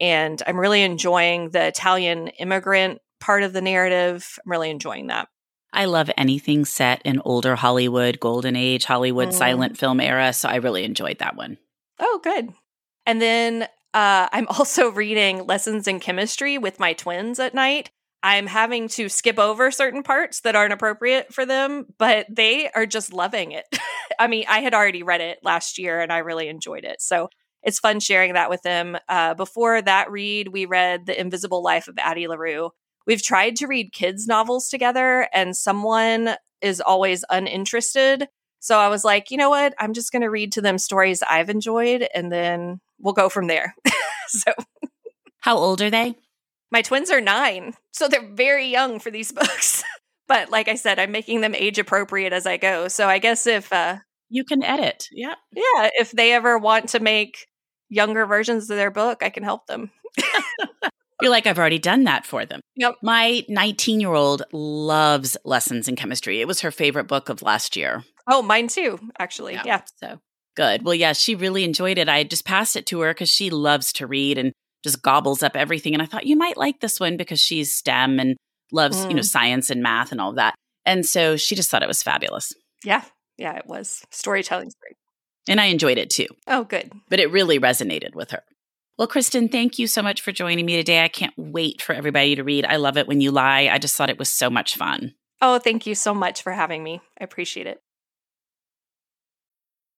And 0.00 0.42
I'm 0.46 0.58
really 0.58 0.82
enjoying 0.82 1.50
the 1.50 1.66
Italian 1.66 2.28
immigrant 2.28 3.00
part 3.24 3.42
of 3.42 3.54
the 3.54 3.62
narrative. 3.62 4.38
I'm 4.44 4.50
really 4.50 4.70
enjoying 4.70 5.06
that. 5.06 5.28
I 5.72 5.86
love 5.86 6.10
anything 6.16 6.66
set 6.66 7.00
in 7.04 7.22
older 7.24 7.56
Hollywood, 7.56 8.20
golden 8.20 8.54
age, 8.54 8.84
Hollywood 8.84 9.30
mm. 9.30 9.32
silent 9.32 9.78
film 9.78 9.98
era. 9.98 10.32
So 10.34 10.48
I 10.48 10.56
really 10.56 10.84
enjoyed 10.84 11.18
that 11.18 11.34
one. 11.34 11.56
Oh, 11.98 12.20
good. 12.22 12.50
And 13.06 13.20
then 13.20 13.62
uh, 13.94 14.28
I'm 14.30 14.46
also 14.50 14.90
reading 14.90 15.46
Lessons 15.46 15.88
in 15.88 16.00
Chemistry 16.00 16.58
with 16.58 16.78
my 16.78 16.92
twins 16.92 17.40
at 17.40 17.54
night. 17.54 17.90
I'm 18.22 18.46
having 18.46 18.88
to 18.88 19.08
skip 19.08 19.38
over 19.38 19.70
certain 19.70 20.02
parts 20.02 20.40
that 20.42 20.54
aren't 20.54 20.72
appropriate 20.72 21.32
for 21.32 21.44
them, 21.44 21.86
but 21.98 22.26
they 22.30 22.70
are 22.70 22.86
just 22.86 23.12
loving 23.12 23.52
it. 23.52 23.64
I 24.18 24.28
mean, 24.28 24.44
I 24.48 24.60
had 24.60 24.74
already 24.74 25.02
read 25.02 25.22
it 25.22 25.38
last 25.42 25.78
year 25.78 26.00
and 26.00 26.12
I 26.12 26.18
really 26.18 26.48
enjoyed 26.48 26.84
it. 26.84 27.00
So 27.00 27.28
it's 27.62 27.80
fun 27.80 28.00
sharing 28.00 28.34
that 28.34 28.50
with 28.50 28.62
them. 28.62 28.96
Uh, 29.08 29.32
before 29.34 29.80
that 29.80 30.10
read, 30.10 30.48
we 30.48 30.66
read 30.66 31.06
The 31.06 31.18
Invisible 31.18 31.62
Life 31.62 31.88
of 31.88 31.98
Addie 31.98 32.28
LaRue 32.28 32.70
we've 33.06 33.22
tried 33.22 33.56
to 33.56 33.66
read 33.66 33.92
kids' 33.92 34.26
novels 34.26 34.68
together, 34.68 35.28
and 35.32 35.56
someone 35.56 36.36
is 36.60 36.80
always 36.80 37.24
uninterested. 37.30 38.28
So 38.60 38.78
I 38.78 38.88
was 38.88 39.04
like, 39.04 39.30
you 39.30 39.36
know 39.36 39.50
what? 39.50 39.74
I'm 39.78 39.92
just 39.92 40.10
going 40.10 40.22
to 40.22 40.30
read 40.30 40.52
to 40.52 40.62
them 40.62 40.78
stories 40.78 41.22
I've 41.22 41.50
enjoyed, 41.50 42.08
and 42.14 42.32
then 42.32 42.80
we'll 42.98 43.14
go 43.14 43.28
from 43.28 43.46
there. 43.46 43.74
so, 44.28 44.52
how 45.40 45.56
old 45.56 45.82
are 45.82 45.90
they? 45.90 46.14
My 46.70 46.82
twins 46.82 47.10
are 47.10 47.20
nine, 47.20 47.74
so 47.92 48.08
they're 48.08 48.26
very 48.32 48.66
young 48.68 48.98
for 48.98 49.10
these 49.10 49.32
books. 49.40 49.84
but 50.26 50.50
like 50.50 50.68
I 50.68 50.74
said, 50.74 50.98
I'm 50.98 51.12
making 51.12 51.42
them 51.42 51.54
age 51.54 51.78
appropriate 51.78 52.32
as 52.32 52.46
I 52.46 52.56
go. 52.56 52.88
So 52.88 53.06
I 53.06 53.18
guess 53.18 53.46
if 53.46 53.72
uh, 53.72 53.98
you 54.30 54.44
can 54.44 54.64
edit, 54.64 55.08
yeah, 55.12 55.34
yeah, 55.52 55.90
if 55.94 56.10
they 56.12 56.32
ever 56.32 56.58
want 56.58 56.88
to 56.90 57.00
make 57.00 57.46
younger 57.90 58.26
versions 58.26 58.70
of 58.70 58.76
their 58.76 58.90
book, 58.90 59.22
I 59.22 59.30
can 59.30 59.42
help 59.42 59.66
them. 59.66 59.90
You're 61.20 61.30
like, 61.30 61.46
I've 61.46 61.58
already 61.58 61.78
done 61.78 62.04
that 62.04 62.26
for 62.26 62.44
them. 62.44 62.60
Yep. 62.76 62.96
My 63.02 63.44
19 63.48 64.00
year 64.00 64.12
old 64.12 64.42
loves 64.52 65.36
Lessons 65.44 65.88
in 65.88 65.96
Chemistry. 65.96 66.40
It 66.40 66.48
was 66.48 66.60
her 66.60 66.70
favorite 66.70 67.06
book 67.06 67.28
of 67.28 67.42
last 67.42 67.76
year. 67.76 68.04
Oh, 68.26 68.42
mine 68.42 68.68
too, 68.68 68.98
actually. 69.18 69.54
Yeah. 69.54 69.62
yeah. 69.64 69.80
So 69.96 70.18
good. 70.56 70.84
Well, 70.84 70.94
yeah, 70.94 71.12
she 71.12 71.34
really 71.34 71.64
enjoyed 71.64 71.98
it. 71.98 72.08
I 72.08 72.24
just 72.24 72.44
passed 72.44 72.76
it 72.76 72.86
to 72.86 73.00
her 73.00 73.12
because 73.12 73.28
she 73.28 73.50
loves 73.50 73.92
to 73.94 74.06
read 74.06 74.38
and 74.38 74.52
just 74.82 75.02
gobbles 75.02 75.42
up 75.42 75.56
everything. 75.56 75.94
And 75.94 76.02
I 76.02 76.06
thought 76.06 76.26
you 76.26 76.36
might 76.36 76.56
like 76.56 76.80
this 76.80 76.98
one 77.00 77.16
because 77.16 77.40
she's 77.40 77.74
STEM 77.74 78.18
and 78.18 78.36
loves, 78.72 78.98
mm. 78.98 79.10
you 79.10 79.14
know, 79.14 79.22
mm. 79.22 79.26
science 79.26 79.70
and 79.70 79.82
math 79.82 80.12
and 80.12 80.20
all 80.20 80.30
of 80.30 80.36
that. 80.36 80.54
And 80.84 81.06
so 81.06 81.36
she 81.36 81.54
just 81.54 81.70
thought 81.70 81.82
it 81.82 81.88
was 81.88 82.02
fabulous. 82.02 82.52
Yeah. 82.84 83.02
Yeah, 83.38 83.56
it 83.56 83.66
was. 83.66 84.02
Storytelling's 84.10 84.74
great. 84.80 84.96
And 85.48 85.60
I 85.60 85.66
enjoyed 85.66 85.98
it 85.98 86.10
too. 86.10 86.26
Oh, 86.46 86.64
good. 86.64 86.92
But 87.08 87.20
it 87.20 87.30
really 87.30 87.58
resonated 87.58 88.14
with 88.14 88.30
her. 88.30 88.42
Well, 88.96 89.08
Kristen, 89.08 89.48
thank 89.48 89.80
you 89.80 89.88
so 89.88 90.02
much 90.02 90.20
for 90.20 90.30
joining 90.30 90.66
me 90.66 90.76
today. 90.76 91.02
I 91.02 91.08
can't 91.08 91.34
wait 91.36 91.82
for 91.82 91.94
everybody 91.94 92.36
to 92.36 92.44
read 92.44 92.64
I 92.64 92.76
Love 92.76 92.96
It 92.96 93.08
When 93.08 93.20
You 93.20 93.32
Lie. 93.32 93.68
I 93.72 93.78
just 93.78 93.96
thought 93.96 94.08
it 94.08 94.20
was 94.20 94.28
so 94.28 94.48
much 94.48 94.76
fun. 94.76 95.14
Oh, 95.42 95.58
thank 95.58 95.84
you 95.84 95.96
so 95.96 96.14
much 96.14 96.42
for 96.42 96.52
having 96.52 96.84
me. 96.84 97.00
I 97.20 97.24
appreciate 97.24 97.66
it. 97.66 97.82